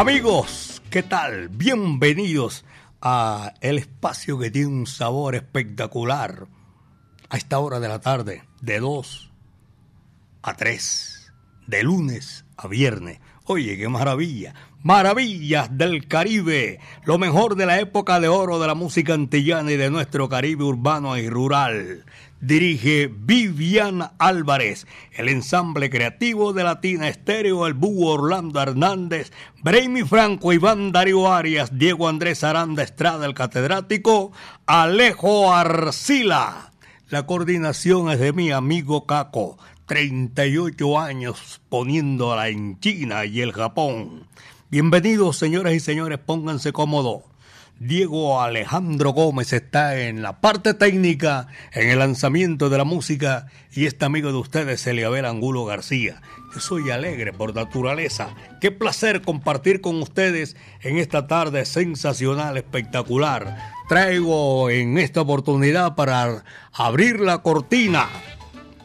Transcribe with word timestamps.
Amigos, 0.00 0.80
¿qué 0.88 1.02
tal? 1.02 1.50
Bienvenidos 1.50 2.64
a 3.02 3.52
el 3.60 3.76
espacio 3.76 4.38
que 4.38 4.50
tiene 4.50 4.68
un 4.68 4.86
sabor 4.86 5.34
espectacular. 5.34 6.46
A 7.28 7.36
esta 7.36 7.58
hora 7.58 7.80
de 7.80 7.88
la 7.88 8.00
tarde, 8.00 8.42
de 8.62 8.80
2 8.80 9.30
a 10.40 10.56
3, 10.56 11.32
de 11.66 11.82
lunes 11.82 12.46
a 12.56 12.66
viernes. 12.66 13.20
Oye, 13.44 13.76
qué 13.76 13.90
maravilla. 13.90 14.54
Maravillas 14.82 15.76
del 15.76 16.08
Caribe. 16.08 16.80
Lo 17.04 17.18
mejor 17.18 17.54
de 17.54 17.66
la 17.66 17.78
época 17.78 18.20
de 18.20 18.28
oro 18.28 18.58
de 18.58 18.68
la 18.68 18.74
música 18.74 19.12
antillana 19.12 19.70
y 19.70 19.76
de 19.76 19.90
nuestro 19.90 20.30
Caribe 20.30 20.64
urbano 20.64 21.18
y 21.18 21.28
rural 21.28 22.06
dirige 22.40 23.10
Vivian 23.12 24.10
Álvarez, 24.18 24.86
el 25.12 25.28
ensamble 25.28 25.90
creativo 25.90 26.52
de 26.52 26.64
Latina 26.64 27.08
Estéreo, 27.08 27.66
el 27.66 27.74
Búho 27.74 28.12
Orlando 28.12 28.60
Hernández, 28.60 29.32
Braymi 29.62 30.02
Franco, 30.02 30.52
Iván 30.52 30.92
Darío 30.92 31.30
Arias, 31.32 31.78
Diego 31.78 32.08
Andrés 32.08 32.42
Aranda 32.42 32.82
Estrada, 32.82 33.26
el 33.26 33.34
catedrático, 33.34 34.32
Alejo 34.66 35.52
Arcila. 35.52 36.72
La 37.08 37.26
coordinación 37.26 38.10
es 38.10 38.20
de 38.20 38.32
mi 38.32 38.50
amigo 38.50 39.06
Caco, 39.06 39.58
38 39.86 40.98
años 40.98 41.60
poniéndola 41.68 42.48
en 42.48 42.78
China 42.80 43.24
y 43.24 43.40
el 43.40 43.52
Japón. 43.52 44.26
Bienvenidos, 44.70 45.36
señoras 45.36 45.74
y 45.74 45.80
señores, 45.80 46.18
pónganse 46.18 46.72
cómodos. 46.72 47.29
Diego 47.82 48.42
Alejandro 48.42 49.14
Gómez 49.14 49.54
está 49.54 49.98
en 49.98 50.20
la 50.20 50.42
parte 50.42 50.74
técnica, 50.74 51.46
en 51.72 51.88
el 51.88 52.00
lanzamiento 52.00 52.68
de 52.68 52.76
la 52.76 52.84
música 52.84 53.46
y 53.72 53.86
este 53.86 54.04
amigo 54.04 54.30
de 54.32 54.36
ustedes, 54.36 54.86
Eliabel 54.86 55.24
Angulo 55.24 55.64
García. 55.64 56.20
Yo 56.52 56.60
soy 56.60 56.90
alegre 56.90 57.32
por 57.32 57.54
naturaleza. 57.54 58.34
Qué 58.60 58.70
placer 58.70 59.22
compartir 59.22 59.80
con 59.80 60.02
ustedes 60.02 60.58
en 60.82 60.98
esta 60.98 61.26
tarde 61.26 61.64
sensacional, 61.64 62.58
espectacular. 62.58 63.56
Traigo 63.88 64.68
en 64.68 64.98
esta 64.98 65.22
oportunidad 65.22 65.94
para 65.94 66.44
abrir 66.74 67.18
la 67.20 67.38
cortina, 67.38 68.10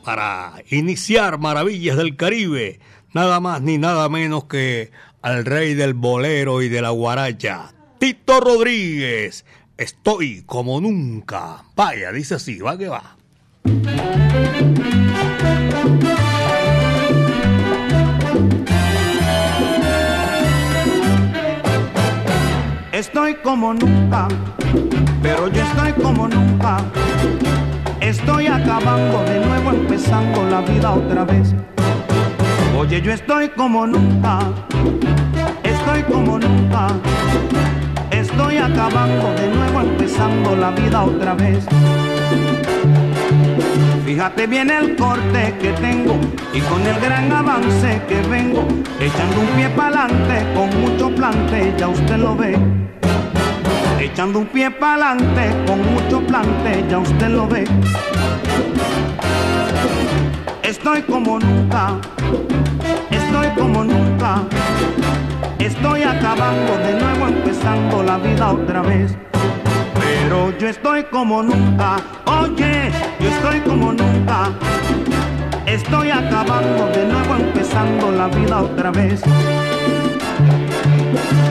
para 0.06 0.54
iniciar 0.70 1.38
Maravillas 1.38 1.98
del 1.98 2.16
Caribe, 2.16 2.80
nada 3.12 3.42
más 3.42 3.62
ni 3.62 3.78
nada 3.78 4.08
menos 4.08 4.46
que 4.46 4.92
al 5.22 5.44
rey 5.44 5.74
del 5.74 5.96
bolero 5.96 6.62
y 6.62 6.70
de 6.70 6.82
la 6.82 6.92
guaracha. 6.92 7.75
Tito 7.98 8.40
Rodríguez. 8.40 9.46
Estoy 9.78 10.44
como 10.46 10.82
nunca. 10.82 11.64
Vaya, 11.76 12.12
dice 12.12 12.36
así, 12.36 12.60
va 12.60 12.78
que 12.78 12.88
va. 12.88 13.16
Estoy 22.92 23.36
como 23.36 23.74
nunca, 23.74 24.28
pero 25.22 25.50
yo 25.50 25.62
estoy 25.62 25.94
como 26.02 26.28
nunca. 26.28 26.78
Estoy 28.00 28.48
acabando 28.48 29.24
de 29.24 29.46
nuevo, 29.46 29.72
empezando 29.72 30.50
la 30.50 30.62
vida 30.62 30.94
otra 30.94 31.26
vez. 31.26 31.54
Oye, 32.78 33.02
yo 33.02 33.12
estoy 33.12 33.50
como 33.50 33.88
nunca, 33.88 34.40
estoy 35.64 36.04
como 36.04 36.40
nunca 36.40 36.88
estoy 38.36 38.58
acabando 38.58 39.34
de 39.34 39.48
nuevo, 39.48 39.80
empezando 39.80 40.56
la 40.58 40.72
vida 40.72 41.04
otra 41.04 41.34
vez. 41.36 41.66
Fíjate 44.06 44.46
bien 44.46 44.70
el 44.70 44.96
corte 44.98 45.56
que 45.62 45.72
tengo 45.80 46.20
y 46.54 46.60
con 46.60 46.86
el 46.86 47.00
gran 47.00 47.32
avance 47.32 48.02
que 48.10 48.22
vengo, 48.24 48.68
echando 49.00 49.40
un 49.40 49.48
pie 49.56 49.70
para 49.70 50.04
adelante 50.04 50.46
con 50.54 50.82
mucho 50.82 51.16
plante, 51.16 51.74
ya 51.78 51.88
usted 51.88 52.18
lo 52.18 52.36
ve. 52.36 52.58
Echando 54.02 54.40
un 54.40 54.48
pie 54.48 54.70
para 54.70 55.12
adelante 55.12 55.56
con 55.66 55.94
mucho 55.94 56.20
plante, 56.28 56.86
ya 56.90 57.00
usted 57.00 57.30
lo 57.30 57.48
ve. 57.48 57.64
Estoy 60.62 61.02
como 61.04 61.40
nunca, 61.40 61.94
como 63.56 63.84
nunca 63.84 64.44
Estoy 65.60 66.04
acabando 66.04 66.78
de 66.78 66.94
nuevo, 66.94 67.28
empezando 67.28 68.04
la 68.04 68.18
vida 68.18 68.52
otra 68.52 68.82
vez. 68.82 69.16
Pero 70.00 70.56
yo 70.58 70.68
estoy 70.68 71.04
como 71.06 71.42
nunca, 71.42 71.96
oye, 72.26 72.92
yo 73.20 73.30
estoy 73.30 73.62
como 73.62 73.94
nunca. 73.94 74.52
Estoy 75.66 76.12
acabando 76.12 76.88
de 76.88 77.06
nuevo, 77.08 77.36
empezando 77.36 78.12
la 78.12 78.28
vida 78.28 78.62
otra 78.62 78.92
vez. 78.92 79.22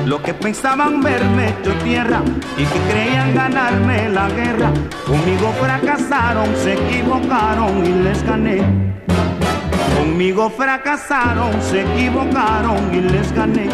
Lo 0.07 0.23
que 0.23 0.35
pensaban 0.35 1.01
verme 1.01 1.49
hecho 1.49 1.73
tierra 1.83 2.23
y 2.57 2.65
que 2.65 2.79
creían 2.91 3.35
ganarme 3.35 4.11
la 4.11 4.29
guerra, 4.29 4.71
conmigo 5.07 5.53
fracasaron, 5.61 6.55
se 6.63 6.75
equivocaron 6.75 7.85
y 7.85 8.03
les 8.05 8.23
gané. 8.25 8.95
Conmigo 10.05 10.51
fracasaron, 10.51 11.51
se 11.63 11.81
equivocaron 11.81 12.95
y 12.95 13.01
les 13.01 13.33
gané. 13.33 13.71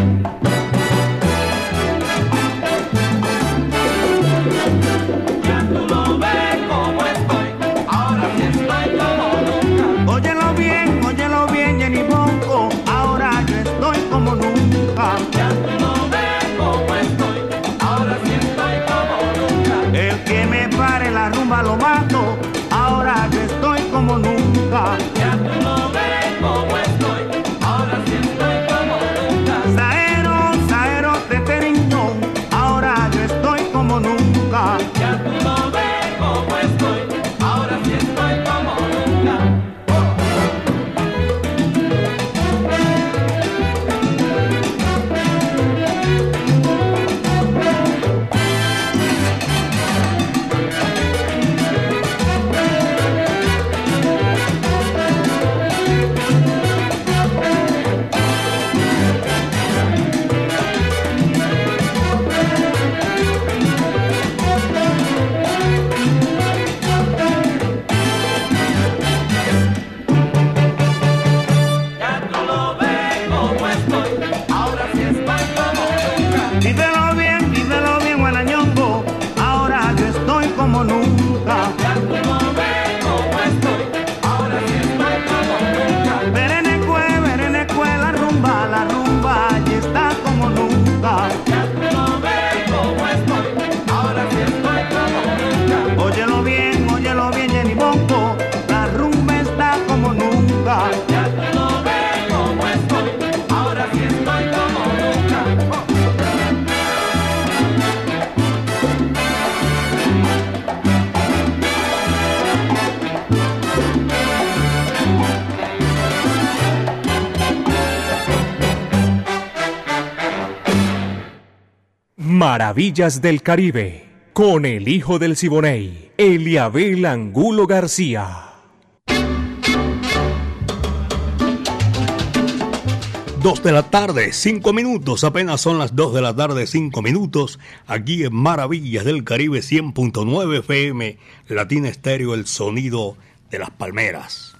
Maravillas 122.80 123.20
del 123.20 123.42
Caribe, 123.42 124.06
con 124.32 124.64
el 124.64 124.88
hijo 124.88 125.18
del 125.18 125.36
Siboney, 125.36 126.12
Eliabel 126.16 127.04
Angulo 127.04 127.66
García. 127.66 128.54
Dos 133.42 133.62
de 133.62 133.72
la 133.72 133.82
tarde, 133.90 134.32
cinco 134.32 134.72
minutos, 134.72 135.24
apenas 135.24 135.60
son 135.60 135.78
las 135.78 135.94
dos 135.94 136.14
de 136.14 136.22
la 136.22 136.34
tarde, 136.34 136.66
cinco 136.66 137.02
minutos, 137.02 137.58
aquí 137.86 138.24
en 138.24 138.34
Maravillas 138.34 139.04
del 139.04 139.24
Caribe 139.24 139.58
100.9 139.58 140.60
FM, 140.60 141.18
Latina 141.48 141.90
Estéreo, 141.90 142.32
el 142.32 142.46
sonido 142.46 143.18
de 143.50 143.58
las 143.58 143.68
palmeras. 143.68 144.56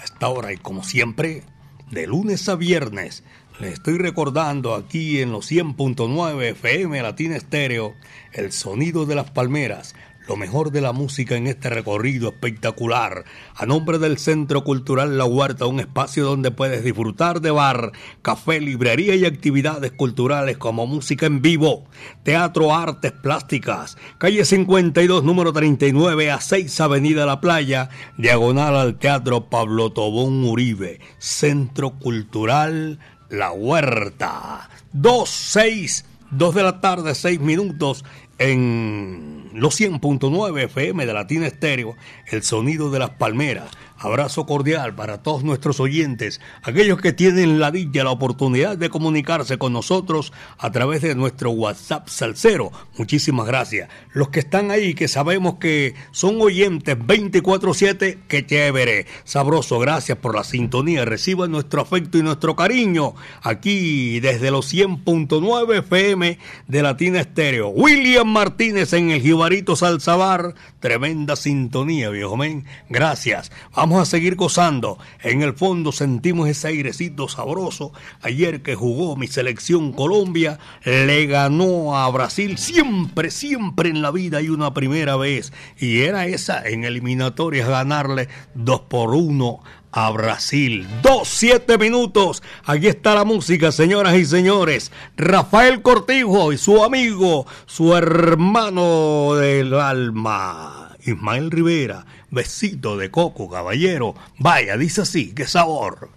A 0.00 0.02
esta 0.02 0.28
hora 0.28 0.52
y 0.52 0.56
como 0.56 0.82
siempre, 0.82 1.44
de 1.92 2.08
lunes 2.08 2.48
a 2.48 2.56
viernes, 2.56 3.22
les 3.60 3.74
estoy 3.74 3.98
recordando 3.98 4.74
aquí 4.74 5.20
en 5.20 5.32
los 5.32 5.50
100.9 5.50 6.42
FM 6.52 7.02
Latina 7.02 7.36
Estéreo, 7.36 7.94
el 8.32 8.52
sonido 8.52 9.04
de 9.04 9.14
las 9.14 9.30
palmeras, 9.30 9.94
lo 10.26 10.36
mejor 10.36 10.70
de 10.70 10.80
la 10.80 10.92
música 10.92 11.36
en 11.36 11.46
este 11.46 11.68
recorrido 11.68 12.30
espectacular. 12.30 13.24
A 13.54 13.66
nombre 13.66 13.98
del 13.98 14.16
Centro 14.16 14.64
Cultural 14.64 15.18
La 15.18 15.26
Huerta, 15.26 15.66
un 15.66 15.78
espacio 15.78 16.24
donde 16.24 16.50
puedes 16.50 16.82
disfrutar 16.84 17.42
de 17.42 17.50
bar, 17.50 17.92
café, 18.22 18.60
librería 18.60 19.14
y 19.14 19.26
actividades 19.26 19.92
culturales 19.92 20.56
como 20.56 20.86
música 20.86 21.26
en 21.26 21.42
vivo, 21.42 21.84
teatro, 22.22 22.74
artes 22.74 23.12
plásticas. 23.12 23.98
Calle 24.16 24.46
52, 24.46 25.22
número 25.22 25.52
39 25.52 26.30
a 26.30 26.40
6 26.40 26.80
Avenida 26.80 27.26
La 27.26 27.42
Playa, 27.42 27.90
diagonal 28.16 28.76
al 28.76 28.98
Teatro 28.98 29.50
Pablo 29.50 29.92
Tobón 29.92 30.44
Uribe. 30.44 31.00
Centro 31.18 31.98
Cultural 31.98 32.98
La 33.30 33.52
Huerta. 33.52 34.68
2, 34.92 35.28
6, 35.28 36.04
2 36.32 36.54
de 36.54 36.62
la 36.62 36.80
tarde, 36.80 37.14
6 37.14 37.40
minutos 37.40 38.04
en 38.38 39.50
los 39.54 39.80
100.9 39.80 40.64
FM 40.64 41.06
de 41.06 41.12
Latina 41.12 41.46
Estéreo, 41.46 41.96
el 42.30 42.42
sonido 42.42 42.90
de 42.90 42.98
las 42.98 43.10
palmeras. 43.10 43.70
Abrazo 44.02 44.46
cordial 44.46 44.94
para 44.94 45.22
todos 45.22 45.44
nuestros 45.44 45.78
oyentes, 45.78 46.40
aquellos 46.62 47.02
que 47.02 47.12
tienen 47.12 47.60
la 47.60 47.70
dicha, 47.70 48.02
la 48.02 48.10
oportunidad 48.10 48.78
de 48.78 48.88
comunicarse 48.88 49.58
con 49.58 49.74
nosotros 49.74 50.32
a 50.56 50.72
través 50.72 51.02
de 51.02 51.14
nuestro 51.14 51.50
WhatsApp 51.50 52.08
Salcero. 52.08 52.72
Muchísimas 52.96 53.46
gracias. 53.46 53.90
Los 54.14 54.30
que 54.30 54.40
están 54.40 54.70
ahí, 54.70 54.94
que 54.94 55.06
sabemos 55.06 55.56
que 55.56 55.94
son 56.12 56.40
oyentes 56.40 56.98
24-7, 56.98 58.20
que 58.26 58.46
chévere, 58.46 59.06
sabroso. 59.24 59.78
Gracias 59.78 60.16
por 60.16 60.34
la 60.34 60.44
sintonía. 60.44 61.04
Reciban 61.04 61.50
nuestro 61.50 61.82
afecto 61.82 62.16
y 62.16 62.22
nuestro 62.22 62.56
cariño 62.56 63.14
aquí 63.42 64.18
desde 64.20 64.50
los 64.50 64.72
100.9 64.72 65.80
FM 65.80 66.38
de 66.68 66.82
Latina 66.82 67.20
Estéreo. 67.20 67.68
William 67.68 68.26
Martínez 68.26 68.94
en 68.94 69.10
el 69.10 69.20
Jibarito 69.20 69.76
Salzabar. 69.76 70.54
Tremenda 70.78 71.36
sintonía, 71.36 72.08
viejo 72.08 72.38
men. 72.38 72.64
Gracias. 72.88 73.52
A 73.98 74.04
seguir 74.04 74.36
gozando. 74.36 74.98
En 75.22 75.42
el 75.42 75.54
fondo 75.54 75.90
sentimos 75.90 76.48
ese 76.48 76.68
airecito 76.68 77.28
sabroso. 77.28 77.92
Ayer 78.20 78.62
que 78.62 78.74
jugó 78.74 79.16
mi 79.16 79.26
selección 79.26 79.92
Colombia, 79.92 80.58
le 80.84 81.26
ganó 81.26 81.96
a 81.96 82.10
Brasil. 82.10 82.58
Siempre, 82.58 83.30
siempre 83.30 83.88
en 83.88 84.02
la 84.02 84.10
vida 84.10 84.38
hay 84.38 84.50
una 84.50 84.74
primera 84.74 85.16
vez. 85.16 85.52
Y 85.78 86.02
era 86.02 86.26
esa 86.26 86.62
en 86.66 86.84
eliminatorias 86.84 87.68
ganarle 87.68 88.28
2 88.54 88.80
por 88.82 89.14
1 89.14 89.60
a 89.92 90.10
Brasil. 90.10 90.86
Dos, 91.02 91.28
siete 91.28 91.78
minutos. 91.78 92.42
Aquí 92.64 92.86
está 92.86 93.14
la 93.14 93.24
música, 93.24 93.72
señoras 93.72 94.16
y 94.16 94.24
señores. 94.24 94.92
Rafael 95.16 95.82
Cortijo 95.82 96.52
y 96.52 96.58
su 96.58 96.84
amigo, 96.84 97.46
su 97.66 97.96
hermano 97.96 99.34
del 99.34 99.74
alma, 99.74 100.96
Ismael 101.04 101.50
Rivera. 101.50 102.06
Besito 102.30 102.96
de 102.96 103.10
coco, 103.10 103.50
caballero. 103.50 104.14
Vaya, 104.38 104.76
dice 104.76 105.02
así, 105.02 105.32
qué 105.34 105.46
sabor. 105.46 106.10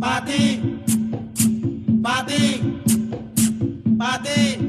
Pati, 0.00 0.80
pati, 2.02 2.80
pati. 3.98 4.63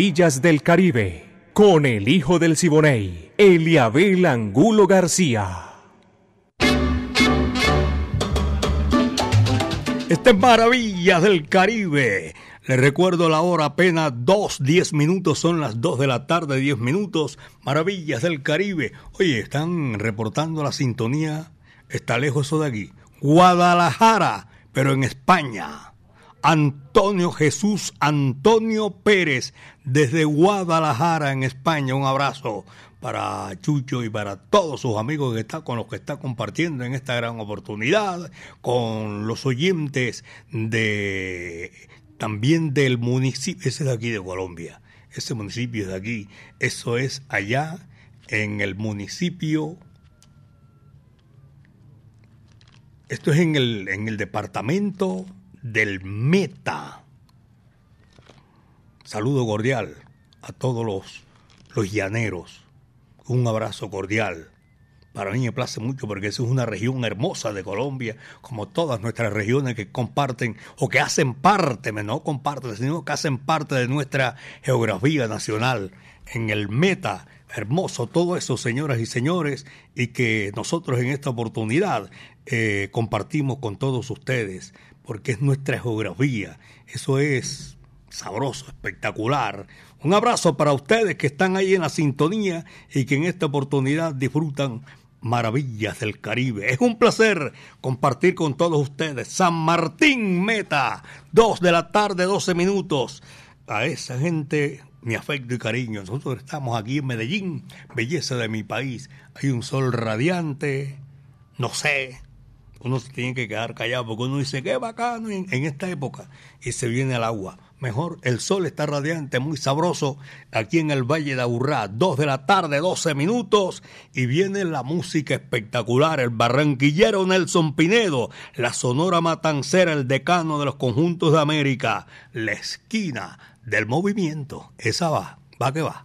Maravillas 0.00 0.40
del 0.40 0.62
Caribe, 0.62 1.26
con 1.52 1.84
el 1.84 2.08
hijo 2.08 2.38
del 2.38 2.56
Siboney, 2.56 3.32
Eliabel 3.36 4.24
Angulo 4.24 4.86
García. 4.86 5.74
Este 10.08 10.30
es 10.30 10.38
Maravillas 10.38 11.22
del 11.22 11.46
Caribe. 11.50 12.34
Les 12.66 12.80
recuerdo 12.80 13.28
la 13.28 13.42
hora 13.42 13.66
apenas 13.66 14.10
2, 14.16 14.60
10 14.62 14.94
minutos, 14.94 15.38
son 15.38 15.60
las 15.60 15.82
2 15.82 15.98
de 15.98 16.06
la 16.06 16.26
tarde, 16.26 16.56
10 16.56 16.78
minutos. 16.78 17.38
Maravillas 17.62 18.22
del 18.22 18.42
Caribe. 18.42 18.92
Oye, 19.18 19.38
están 19.38 19.98
reportando 19.98 20.64
la 20.64 20.72
sintonía. 20.72 21.52
Está 21.90 22.16
lejos 22.16 22.46
eso 22.46 22.58
de 22.58 22.68
aquí. 22.68 22.92
Guadalajara, 23.20 24.48
pero 24.72 24.94
en 24.94 25.04
España. 25.04 25.89
Antonio 26.42 27.32
Jesús 27.32 27.94
Antonio 28.00 28.90
Pérez, 28.90 29.54
desde 29.84 30.24
Guadalajara, 30.24 31.32
en 31.32 31.42
España. 31.42 31.94
Un 31.94 32.04
abrazo 32.04 32.64
para 33.00 33.58
Chucho 33.60 34.04
y 34.04 34.10
para 34.10 34.36
todos 34.36 34.80
sus 34.80 34.96
amigos 34.96 35.34
que 35.34 35.40
está, 35.40 35.62
con 35.62 35.76
los 35.76 35.86
que 35.86 35.96
está 35.96 36.18
compartiendo 36.18 36.84
en 36.84 36.94
esta 36.94 37.14
gran 37.14 37.40
oportunidad, 37.40 38.30
con 38.60 39.26
los 39.26 39.46
oyentes 39.46 40.24
de 40.52 41.72
también 42.18 42.74
del 42.74 42.98
municipio, 42.98 43.66
ese 43.66 43.84
es 43.84 43.88
de 43.88 43.94
aquí 43.94 44.10
de 44.10 44.22
Colombia, 44.22 44.82
ese 45.12 45.32
municipio 45.32 45.82
es 45.82 45.88
de 45.88 45.96
aquí, 45.96 46.28
eso 46.58 46.98
es 46.98 47.22
allá 47.28 47.78
en 48.28 48.60
el 48.60 48.74
municipio, 48.74 49.78
esto 53.08 53.32
es 53.32 53.38
en 53.38 53.56
el, 53.56 53.88
en 53.88 54.06
el 54.06 54.18
departamento 54.18 55.24
del 55.62 56.02
Meta. 56.02 57.02
Saludo 59.04 59.46
cordial 59.46 59.96
a 60.42 60.52
todos 60.52 60.84
los, 60.84 61.22
los 61.74 61.90
llaneros 61.90 62.64
un 63.30 63.46
abrazo 63.46 63.90
cordial. 63.90 64.50
Para 65.12 65.32
mí 65.32 65.40
me 65.40 65.52
place 65.52 65.80
mucho 65.80 66.06
porque 66.06 66.28
esa 66.28 66.42
es 66.42 66.48
una 66.48 66.66
región 66.66 67.04
hermosa 67.04 67.52
de 67.52 67.64
Colombia, 67.64 68.16
como 68.40 68.68
todas 68.68 69.00
nuestras 69.00 69.32
regiones 69.32 69.74
que 69.74 69.90
comparten 69.90 70.56
o 70.78 70.88
que 70.88 71.00
hacen 71.00 71.34
parte, 71.34 71.92
no 71.92 72.22
comparten, 72.22 72.76
sino 72.76 73.04
que 73.04 73.12
hacen 73.12 73.38
parte 73.38 73.74
de 73.74 73.88
nuestra 73.88 74.36
geografía 74.62 75.26
nacional. 75.26 75.92
En 76.32 76.50
el 76.50 76.68
meta, 76.68 77.26
hermoso 77.54 78.06
todo 78.06 78.36
eso, 78.36 78.56
señoras 78.56 79.00
y 79.00 79.06
señores, 79.06 79.66
y 79.96 80.08
que 80.08 80.52
nosotros 80.54 81.00
en 81.00 81.06
esta 81.06 81.30
oportunidad 81.30 82.10
eh, 82.46 82.88
compartimos 82.92 83.58
con 83.58 83.76
todos 83.76 84.10
ustedes, 84.10 84.74
porque 85.02 85.32
es 85.32 85.40
nuestra 85.40 85.78
geografía. 85.78 86.58
Eso 86.86 87.18
es 87.18 87.78
sabroso, 88.08 88.66
espectacular. 88.66 89.66
Un 90.02 90.14
abrazo 90.14 90.56
para 90.56 90.72
ustedes 90.72 91.16
que 91.16 91.26
están 91.26 91.56
ahí 91.56 91.74
en 91.74 91.82
la 91.82 91.88
sintonía 91.88 92.64
y 92.92 93.04
que 93.04 93.16
en 93.16 93.24
esta 93.24 93.46
oportunidad 93.46 94.14
disfrutan 94.14 94.82
maravillas 95.20 96.00
del 96.00 96.20
Caribe. 96.20 96.72
Es 96.72 96.80
un 96.80 96.98
placer 96.98 97.52
compartir 97.80 98.34
con 98.34 98.56
todos 98.56 98.80
ustedes. 98.80 99.28
San 99.28 99.54
Martín 99.54 100.44
Meta, 100.44 101.02
2 101.32 101.60
de 101.60 101.72
la 101.72 101.92
tarde, 101.92 102.24
12 102.24 102.54
minutos. 102.54 103.22
A 103.66 103.84
esa 103.84 104.18
gente 104.18 104.82
mi 105.02 105.14
afecto 105.14 105.54
y 105.54 105.58
cariño. 105.58 106.00
Nosotros 106.00 106.38
estamos 106.38 106.78
aquí 106.78 106.98
en 106.98 107.06
Medellín, 107.06 107.64
belleza 107.94 108.36
de 108.36 108.48
mi 108.48 108.62
país. 108.62 109.10
Hay 109.34 109.50
un 109.50 109.62
sol 109.62 109.92
radiante, 109.92 110.98
no 111.58 111.70
sé, 111.70 112.20
uno 112.80 112.98
se 112.98 113.12
tiene 113.12 113.34
que 113.34 113.48
quedar 113.48 113.74
callado 113.74 114.06
porque 114.06 114.24
uno 114.24 114.38
dice, 114.38 114.62
qué 114.62 114.76
bacano 114.76 115.30
en, 115.30 115.46
esta 115.64 115.88
época. 115.88 116.30
Y 116.62 116.72
se 116.72 116.88
viene 116.88 117.14
el 117.14 117.24
agua. 117.24 117.58
Mejor, 117.78 118.18
el 118.22 118.40
sol 118.40 118.66
está 118.66 118.84
radiante, 118.84 119.38
muy 119.38 119.56
sabroso, 119.56 120.18
aquí 120.52 120.78
en 120.78 120.90
el 120.90 121.02
Valle 121.02 121.34
de 121.34 121.40
Aburrá, 121.40 121.88
2 121.88 122.18
de 122.18 122.26
la 122.26 122.44
tarde, 122.44 122.78
12 122.78 123.14
minutos, 123.14 123.82
y 124.12 124.26
viene 124.26 124.66
la 124.66 124.82
música 124.82 125.34
espectacular, 125.34 126.20
el 126.20 126.28
barranquillero 126.28 127.26
Nelson 127.26 127.74
Pinedo, 127.76 128.28
la 128.54 128.74
sonora 128.74 129.22
matancera, 129.22 129.94
el 129.94 130.06
decano 130.06 130.58
de 130.58 130.66
los 130.66 130.74
conjuntos 130.74 131.32
de 131.32 131.40
América, 131.40 132.06
la 132.34 132.52
esquina 132.52 133.38
del 133.64 133.86
movimiento, 133.86 134.72
esa 134.76 135.08
va, 135.08 135.38
va 135.60 135.72
que 135.72 135.80
va. 135.80 136.04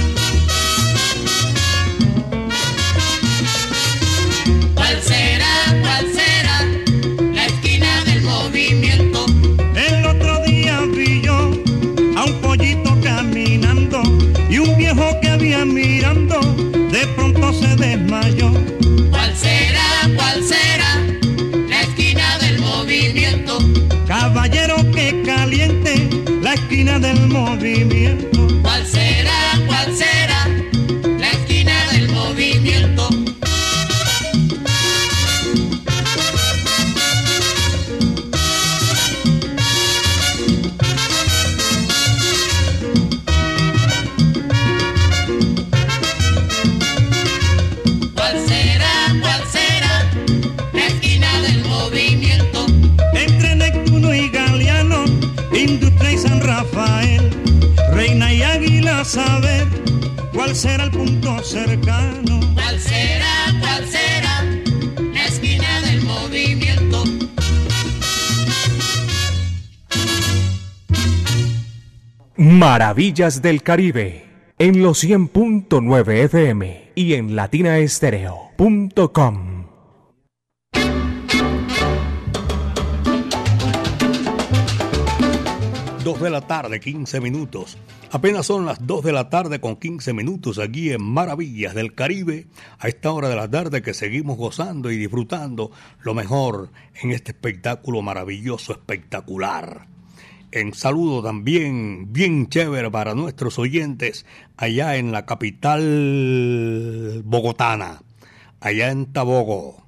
Maravillas 72.71 73.41
del 73.41 73.63
Caribe 73.63 74.53
en 74.57 74.81
los 74.81 75.03
100.9 75.03 76.23
FM 76.23 76.93
y 76.95 77.15
en 77.15 77.35
latinaestereo.com. 77.35 79.65
Dos 86.05 86.21
de 86.21 86.29
la 86.29 86.47
tarde, 86.47 86.79
15 86.79 87.19
minutos. 87.19 87.77
Apenas 88.09 88.45
son 88.45 88.65
las 88.65 88.87
2 88.87 89.03
de 89.03 89.11
la 89.11 89.29
tarde 89.29 89.59
con 89.59 89.75
15 89.75 90.13
minutos 90.13 90.57
aquí 90.57 90.93
en 90.93 91.03
Maravillas 91.03 91.75
del 91.75 91.93
Caribe, 91.93 92.47
a 92.79 92.87
esta 92.87 93.11
hora 93.11 93.27
de 93.27 93.35
la 93.35 93.51
tarde 93.51 93.81
que 93.81 93.93
seguimos 93.93 94.37
gozando 94.37 94.91
y 94.91 94.95
disfrutando 94.95 95.71
lo 96.03 96.13
mejor 96.13 96.69
en 97.03 97.11
este 97.11 97.33
espectáculo 97.33 98.01
maravilloso, 98.01 98.71
espectacular. 98.71 99.90
En 100.51 100.73
saludo 100.73 101.23
también 101.23 102.11
bien 102.11 102.49
chévere 102.49 102.91
para 102.91 103.15
nuestros 103.15 103.57
oyentes 103.57 104.25
allá 104.57 104.97
en 104.97 105.13
la 105.13 105.25
capital 105.25 107.21
bogotana, 107.23 108.01
allá 108.59 108.91
en 108.91 109.05
Tabogo, 109.13 109.81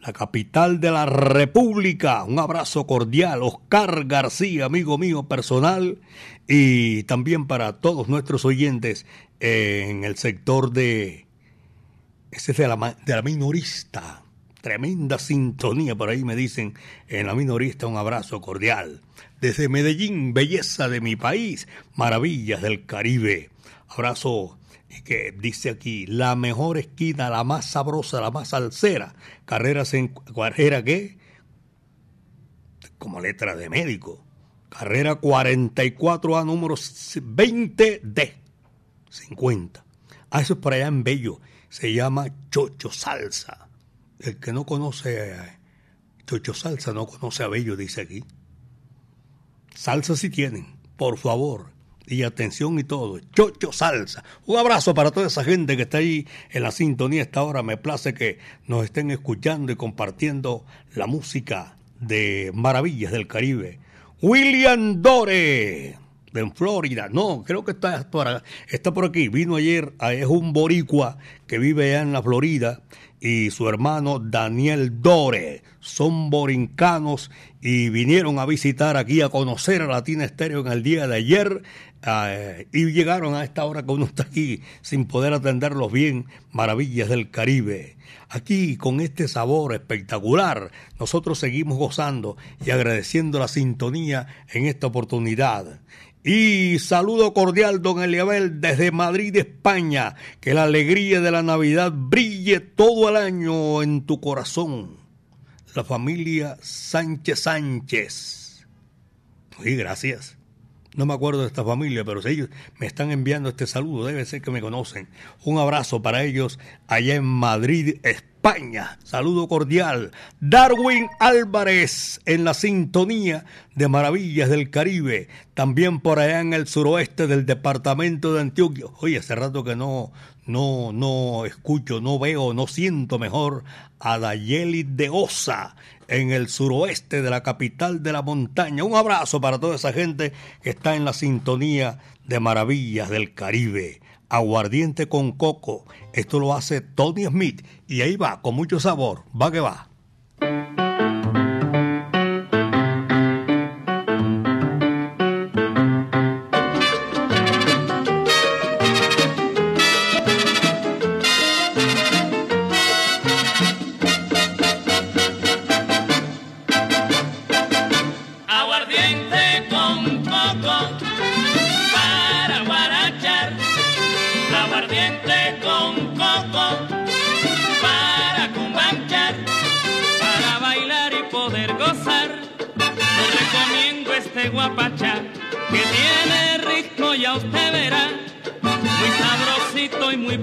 la 0.00 0.12
capital 0.12 0.78
de 0.78 0.92
la 0.92 1.06
República. 1.06 2.22
Un 2.22 2.38
abrazo 2.38 2.86
cordial, 2.86 3.42
Oscar 3.42 4.04
García, 4.06 4.66
amigo 4.66 4.96
mío 4.96 5.24
personal, 5.24 5.98
y 6.46 7.02
también 7.04 7.48
para 7.48 7.80
todos 7.80 8.08
nuestros 8.08 8.44
oyentes 8.44 9.06
en 9.40 10.04
el 10.04 10.16
sector 10.16 10.70
de, 10.70 11.26
ese 12.30 12.52
de, 12.52 12.68
la, 12.68 12.96
de 13.04 13.16
la 13.16 13.22
minorista. 13.22 14.22
Tremenda 14.60 15.18
sintonía, 15.18 15.94
por 15.94 16.10
ahí 16.10 16.24
me 16.24 16.36
dicen 16.36 16.74
en 17.08 17.26
la 17.26 17.34
minorista 17.34 17.86
un 17.86 17.96
abrazo 17.96 18.40
cordial. 18.40 19.00
Desde 19.40 19.68
Medellín, 19.68 20.34
belleza 20.34 20.88
de 20.88 21.00
mi 21.00 21.16
país, 21.16 21.66
maravillas 21.94 22.62
del 22.62 22.84
Caribe. 22.84 23.50
Abrazo 23.88 24.58
que 25.04 25.32
dice 25.32 25.70
aquí, 25.70 26.06
la 26.06 26.36
mejor 26.36 26.76
esquina, 26.76 27.30
la 27.30 27.44
más 27.44 27.70
sabrosa, 27.70 28.20
la 28.20 28.30
más 28.30 28.48
salsera. 28.48 29.14
Carreras 29.44 29.94
en 29.94 30.08
carrera 30.08 30.84
qué? 30.84 31.18
Como 32.98 33.20
letra 33.20 33.56
de 33.56 33.70
médico 33.70 34.24
carrera 34.70 35.20
44A, 35.20 36.46
número 36.46 36.74
20D, 36.76 38.32
50. 39.10 39.84
Ah, 40.30 40.40
eso 40.40 40.54
es 40.54 40.58
por 40.60 40.72
allá 40.72 40.86
en 40.86 41.04
Bello, 41.04 41.40
se 41.68 41.92
llama 41.92 42.28
Chocho 42.50 42.90
Salsa. 42.90 43.68
El 44.20 44.36
que 44.36 44.52
no 44.52 44.64
conoce 44.64 45.32
a 45.32 45.58
Chocho 46.26 46.54
Salsa 46.54 46.92
no 46.92 47.06
conoce 47.06 47.42
a 47.42 47.48
Bello, 47.48 47.76
dice 47.76 48.02
aquí. 48.02 48.24
Salsa 49.74 50.16
si 50.16 50.30
tienen, 50.30 50.66
por 50.96 51.18
favor. 51.18 51.70
Y 52.06 52.22
atención 52.22 52.78
y 52.78 52.84
todo. 52.84 53.20
Chocho 53.34 53.72
Salsa. 53.72 54.24
Un 54.46 54.58
abrazo 54.58 54.94
para 54.94 55.10
toda 55.10 55.28
esa 55.28 55.44
gente 55.44 55.76
que 55.76 55.82
está 55.82 55.98
ahí 55.98 56.26
en 56.50 56.62
la 56.62 56.70
sintonía 56.70 57.22
esta 57.22 57.42
hora. 57.42 57.62
Me 57.62 57.76
place 57.76 58.14
que 58.14 58.38
nos 58.66 58.84
estén 58.84 59.10
escuchando 59.10 59.72
y 59.72 59.76
compartiendo 59.76 60.64
la 60.94 61.06
música 61.06 61.76
de 62.00 62.50
Maravillas 62.54 63.12
del 63.12 63.26
Caribe 63.26 63.78
William 64.22 65.00
Dore, 65.00 65.96
de 66.32 66.50
Florida. 66.54 67.08
No, 67.10 67.42
creo 67.42 67.64
que 67.64 67.70
está 67.70 68.06
está 68.68 68.92
por 68.92 69.04
aquí. 69.04 69.28
Vino 69.28 69.56
ayer, 69.56 69.94
es 70.12 70.26
un 70.26 70.52
boricua 70.52 71.16
que 71.46 71.58
vive 71.58 71.94
allá 71.94 72.02
en 72.02 72.12
la 72.12 72.22
Florida 72.22 72.82
y 73.20 73.50
su 73.50 73.68
hermano 73.68 74.18
Daniel 74.18 75.00
Dore. 75.02 75.62
Son 75.80 76.30
borincanos 76.30 77.30
y 77.60 77.90
vinieron 77.90 78.38
a 78.38 78.46
visitar 78.46 78.96
aquí, 78.96 79.20
a 79.20 79.28
conocer 79.28 79.82
a 79.82 79.86
Latina 79.86 80.24
Estéreo 80.24 80.60
en 80.60 80.72
el 80.72 80.82
día 80.82 81.06
de 81.06 81.16
ayer. 81.16 81.62
Eh, 82.06 82.66
y 82.72 82.86
llegaron 82.92 83.34
a 83.34 83.44
esta 83.44 83.64
hora 83.64 83.82
que 83.82 83.92
uno 83.92 84.06
está 84.06 84.22
aquí 84.22 84.62
sin 84.80 85.04
poder 85.04 85.34
atenderlos 85.34 85.92
bien, 85.92 86.26
maravillas 86.50 87.08
del 87.08 87.30
Caribe. 87.30 87.96
Aquí, 88.30 88.76
con 88.76 89.00
este 89.00 89.28
sabor 89.28 89.74
espectacular, 89.74 90.70
nosotros 90.98 91.38
seguimos 91.38 91.76
gozando 91.76 92.36
y 92.64 92.70
agradeciendo 92.70 93.38
la 93.38 93.48
sintonía 93.48 94.28
en 94.52 94.66
esta 94.66 94.86
oportunidad. 94.86 95.80
Y 96.22 96.78
saludo 96.80 97.32
cordial, 97.32 97.80
don 97.80 98.02
Eliabel, 98.02 98.60
desde 98.60 98.92
Madrid, 98.92 99.34
España. 99.36 100.16
Que 100.40 100.52
la 100.52 100.64
alegría 100.64 101.20
de 101.20 101.30
la 101.30 101.42
Navidad 101.42 101.92
brille 101.94 102.60
todo 102.60 103.08
el 103.08 103.16
año 103.16 103.82
en 103.82 104.04
tu 104.04 104.20
corazón. 104.20 104.98
La 105.74 105.84
familia 105.84 106.58
Sánchez 106.60 107.40
Sánchez. 107.40 108.66
Sí, 109.62 109.76
gracias. 109.76 110.39
No 110.96 111.06
me 111.06 111.14
acuerdo 111.14 111.42
de 111.42 111.46
esta 111.46 111.64
familia, 111.64 112.04
pero 112.04 112.20
si 112.20 112.30
ellos 112.30 112.48
me 112.78 112.86
están 112.86 113.12
enviando 113.12 113.48
este 113.48 113.66
saludo, 113.66 114.06
debe 114.06 114.24
ser 114.24 114.42
que 114.42 114.50
me 114.50 114.60
conocen. 114.60 115.08
Un 115.44 115.58
abrazo 115.58 116.02
para 116.02 116.24
ellos 116.24 116.58
allá 116.88 117.14
en 117.14 117.24
Madrid, 117.24 117.98
España. 118.02 118.98
Saludo 119.04 119.46
cordial. 119.46 120.10
Darwin 120.40 121.08
Álvarez 121.20 122.20
en 122.26 122.44
la 122.44 122.54
sintonía 122.54 123.44
de 123.76 123.86
Maravillas 123.86 124.50
del 124.50 124.70
Caribe. 124.70 125.28
También 125.54 126.00
por 126.00 126.18
allá 126.18 126.40
en 126.40 126.54
el 126.54 126.66
suroeste 126.66 127.28
del 127.28 127.46
departamento 127.46 128.34
de 128.34 128.40
Antioquia. 128.40 128.86
Oye, 129.00 129.18
hace 129.18 129.36
rato 129.36 129.62
que 129.62 129.76
no, 129.76 130.10
no, 130.46 130.92
no 130.92 131.46
escucho, 131.46 132.00
no 132.00 132.18
veo, 132.18 132.52
no 132.52 132.66
siento 132.66 133.20
mejor 133.20 133.62
a 134.00 134.18
Dayeli 134.18 134.82
de 134.82 135.08
Osa 135.08 135.76
en 136.10 136.32
el 136.32 136.48
suroeste 136.48 137.22
de 137.22 137.30
la 137.30 137.42
capital 137.42 138.02
de 138.02 138.12
la 138.12 138.20
montaña. 138.20 138.84
Un 138.84 138.96
abrazo 138.96 139.40
para 139.40 139.58
toda 139.58 139.76
esa 139.76 139.92
gente 139.92 140.32
que 140.62 140.70
está 140.70 140.96
en 140.96 141.04
la 141.04 141.12
sintonía 141.12 141.98
de 142.26 142.40
Maravillas 142.40 143.08
del 143.08 143.32
Caribe. 143.32 144.02
Aguardiente 144.28 145.08
con 145.08 145.32
coco. 145.32 145.86
Esto 146.12 146.38
lo 146.38 146.54
hace 146.54 146.80
Tony 146.80 147.24
Smith 147.24 147.64
y 147.86 148.02
ahí 148.02 148.16
va, 148.16 148.42
con 148.42 148.54
mucho 148.54 148.78
sabor. 148.80 149.24
Va 149.40 149.50
que 149.50 149.60
va. 149.60 149.89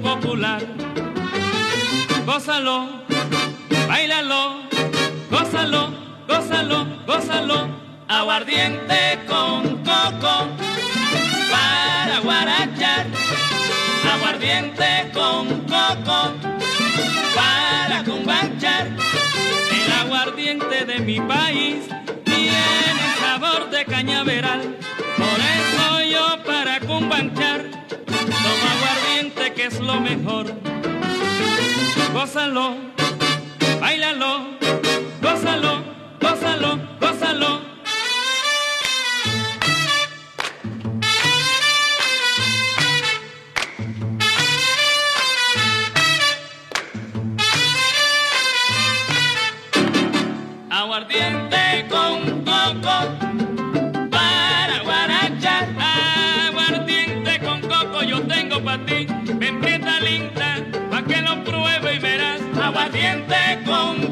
popular. 0.08 0.62
Gózalo, 2.26 3.04
bailalo, 3.90 4.42
gózalo, 5.30 5.84
gózalo, 6.28 6.80
gózalo. 7.06 7.60
Aguardiente 8.08 9.20
con 9.28 9.84
coco 9.84 10.36
para 11.52 12.20
guarachar. 12.24 13.06
Aguardiente 14.14 15.12
con 15.14 15.44
coco 15.76 16.20
para 17.36 18.04
cumbanchar. 18.06 18.88
El 19.78 19.92
aguardiente 20.04 20.86
de 20.86 21.00
mi 21.00 21.20
país 21.20 21.80
tiene 22.24 23.04
sabor 23.20 23.70
de 23.70 23.84
cañaveral. 23.84 24.62
Por 25.18 25.40
eso 25.58 25.86
yo 26.14 26.44
para 26.46 26.80
cumbanchar 26.80 27.60
tomo 28.06 28.68
aguardiente 28.74 29.07
que 29.58 29.66
es 29.66 29.80
lo 29.80 30.00
mejor. 30.00 30.46
Gózalo, 32.14 32.76
bailalo, 33.82 34.46
gózalo, 35.20 35.84
gózalo, 36.22 36.80
gózalo. 37.02 37.67
te 63.28 63.64
con 63.66 64.07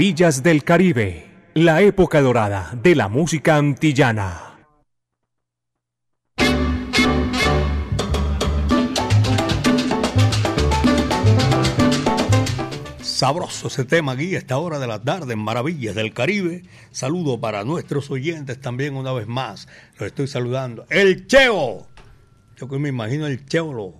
Maravillas 0.00 0.42
del 0.42 0.64
Caribe, 0.64 1.26
la 1.52 1.82
época 1.82 2.22
dorada 2.22 2.72
de 2.82 2.94
la 2.94 3.08
música 3.10 3.56
antillana. 3.56 4.56
Sabroso 13.02 13.68
ese 13.68 13.84
tema 13.84 14.12
aquí 14.12 14.34
esta 14.34 14.56
hora 14.56 14.78
de 14.78 14.86
la 14.86 15.02
tarde 15.02 15.34
en 15.34 15.40
Maravillas 15.40 15.94
del 15.94 16.14
Caribe. 16.14 16.62
Saludo 16.92 17.38
para 17.38 17.64
nuestros 17.64 18.10
oyentes 18.10 18.58
también 18.58 18.96
una 18.96 19.12
vez 19.12 19.26
más. 19.26 19.68
Los 19.98 20.06
estoy 20.06 20.28
saludando. 20.28 20.86
El 20.88 21.26
Cheo. 21.26 21.86
Yo 22.56 22.68
que 22.70 22.78
me 22.78 22.88
imagino 22.88 23.26
el 23.26 23.44
Cheo 23.44 23.74
lo, 23.74 23.94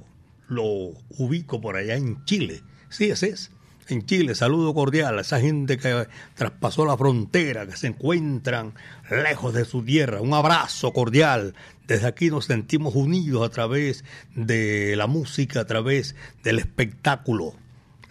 lo 0.49 0.95
ubico 1.19 1.61
por 1.61 1.77
allá 1.77 1.97
en 1.97 2.25
Chile. 2.25 2.63
Sí, 2.89 3.11
ese 3.11 3.29
es. 3.29 3.51
En 3.90 4.07
Chile, 4.07 4.37
saludo 4.37 4.72
cordial 4.72 5.18
a 5.18 5.22
esa 5.22 5.40
gente 5.40 5.76
que 5.76 6.07
traspasó 6.35 6.85
la 6.85 6.96
frontera, 6.96 7.66
que 7.66 7.76
se 7.76 7.88
encuentran 7.88 8.72
lejos 9.11 9.53
de 9.53 9.64
su 9.64 9.83
tierra. 9.83 10.20
Un 10.20 10.33
abrazo 10.33 10.92
cordial. 10.92 11.57
Desde 11.88 12.07
aquí 12.07 12.31
nos 12.31 12.44
sentimos 12.44 12.94
unidos 12.94 13.44
a 13.44 13.50
través 13.50 14.05
de 14.37 14.94
la 14.94 15.09
música, 15.09 15.62
a 15.62 15.64
través 15.64 16.14
del 16.44 16.61
espectáculo. 16.61 17.55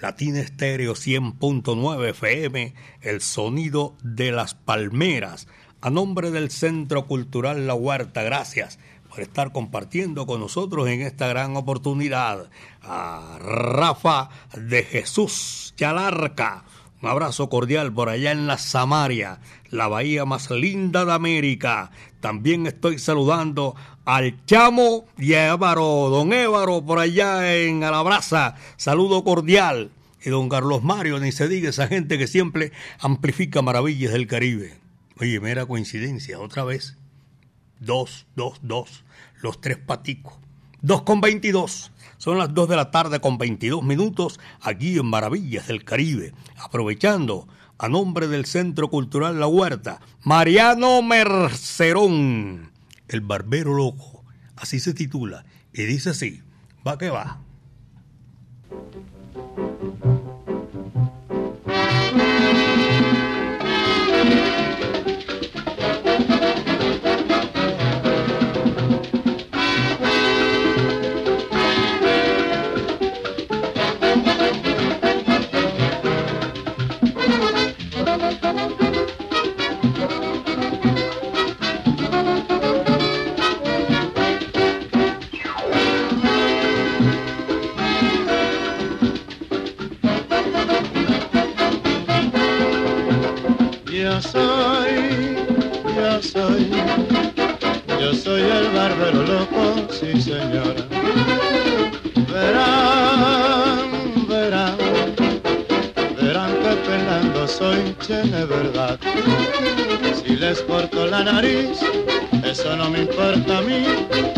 Latina 0.01 0.41
Estéreo 0.41 0.95
100.9 0.95 2.09
FM, 2.09 2.73
el 3.01 3.21
sonido 3.21 3.95
de 4.03 4.33
las 4.33 4.55
palmeras. 4.55 5.47
A 5.79 5.89
nombre 5.89 6.29
del 6.29 6.51
Centro 6.51 7.07
Cultural 7.07 7.67
La 7.67 7.73
Huerta, 7.73 8.21
gracias 8.21 8.79
por 9.09 9.21
estar 9.21 9.51
compartiendo 9.51 10.25
con 10.25 10.39
nosotros 10.39 10.87
en 10.87 11.01
esta 11.01 11.27
gran 11.27 11.55
oportunidad. 11.57 12.49
A 12.81 13.37
Rafa 13.39 14.29
de 14.55 14.83
Jesús 14.83 15.73
Chalarca, 15.75 16.63
un 17.01 17.09
abrazo 17.09 17.49
cordial 17.49 17.93
por 17.93 18.09
allá 18.09 18.31
en 18.31 18.45
la 18.45 18.57
Samaria, 18.57 19.39
la 19.69 19.87
bahía 19.87 20.25
más 20.25 20.51
linda 20.51 21.05
de 21.05 21.13
América. 21.13 21.91
También 22.19 22.67
estoy 22.67 22.99
saludando 22.99 23.75
al 24.05 24.43
chamo 24.45 25.05
y 25.17 25.33
Évaro, 25.33 26.09
don 26.09 26.33
Évaro, 26.33 26.83
por 26.85 26.99
allá 26.99 27.55
en 27.55 27.83
Alabraza. 27.83 28.55
Saludo 28.75 29.23
cordial. 29.23 29.91
Y 30.21 30.29
don 30.29 30.49
Carlos 30.49 30.83
Mario, 30.83 31.19
ni 31.19 31.31
se 31.31 31.47
diga 31.47 31.69
esa 31.69 31.87
gente 31.87 32.17
que 32.17 32.27
siempre 32.27 32.73
amplifica 32.99 33.61
maravillas 33.61 34.11
del 34.11 34.27
Caribe. 34.27 34.77
Oye, 35.17 35.39
mera 35.39 35.65
coincidencia, 35.65 36.39
otra 36.39 36.65
vez. 36.65 36.98
Dos, 37.79 38.27
dos, 38.35 38.59
dos. 38.61 39.03
Los 39.41 39.61
tres 39.61 39.77
paticos. 39.77 40.33
Dos 40.81 41.01
con 41.03 41.21
veintidós. 41.21 41.91
Son 42.17 42.37
las 42.37 42.53
dos 42.53 42.67
de 42.69 42.75
la 42.75 42.91
tarde 42.91 43.19
con 43.19 43.37
veintidós 43.37 43.83
minutos 43.83 44.39
aquí 44.61 44.97
en 44.97 45.05
Maravillas 45.05 45.67
del 45.67 45.83
Caribe. 45.83 46.33
Aprovechando 46.57 47.47
a 47.77 47.87
nombre 47.87 48.27
del 48.27 48.45
Centro 48.45 48.89
Cultural 48.89 49.39
La 49.39 49.47
Huerta, 49.47 50.01
Mariano 50.23 51.01
Mercerón, 51.01 52.71
el 53.07 53.21
barbero 53.21 53.73
loco 53.73 54.19
así 54.59 54.79
se 54.79 54.93
titula, 54.93 55.45
y 55.73 55.83
dice 55.83 56.11
así, 56.11 56.41
va 56.85 56.97
que 56.97 57.09
va. 57.09 57.39
dicen 108.09 108.33
es 108.33 108.47
verdad. 108.47 108.99
Si 110.23 110.35
les 110.35 110.61
corto 110.61 111.05
la 111.05 111.23
nariz, 111.23 111.79
eso 112.43 112.75
no 112.75 112.89
me 112.89 113.01
importa 113.01 113.59
a 113.59 113.61
mí, 113.61 113.85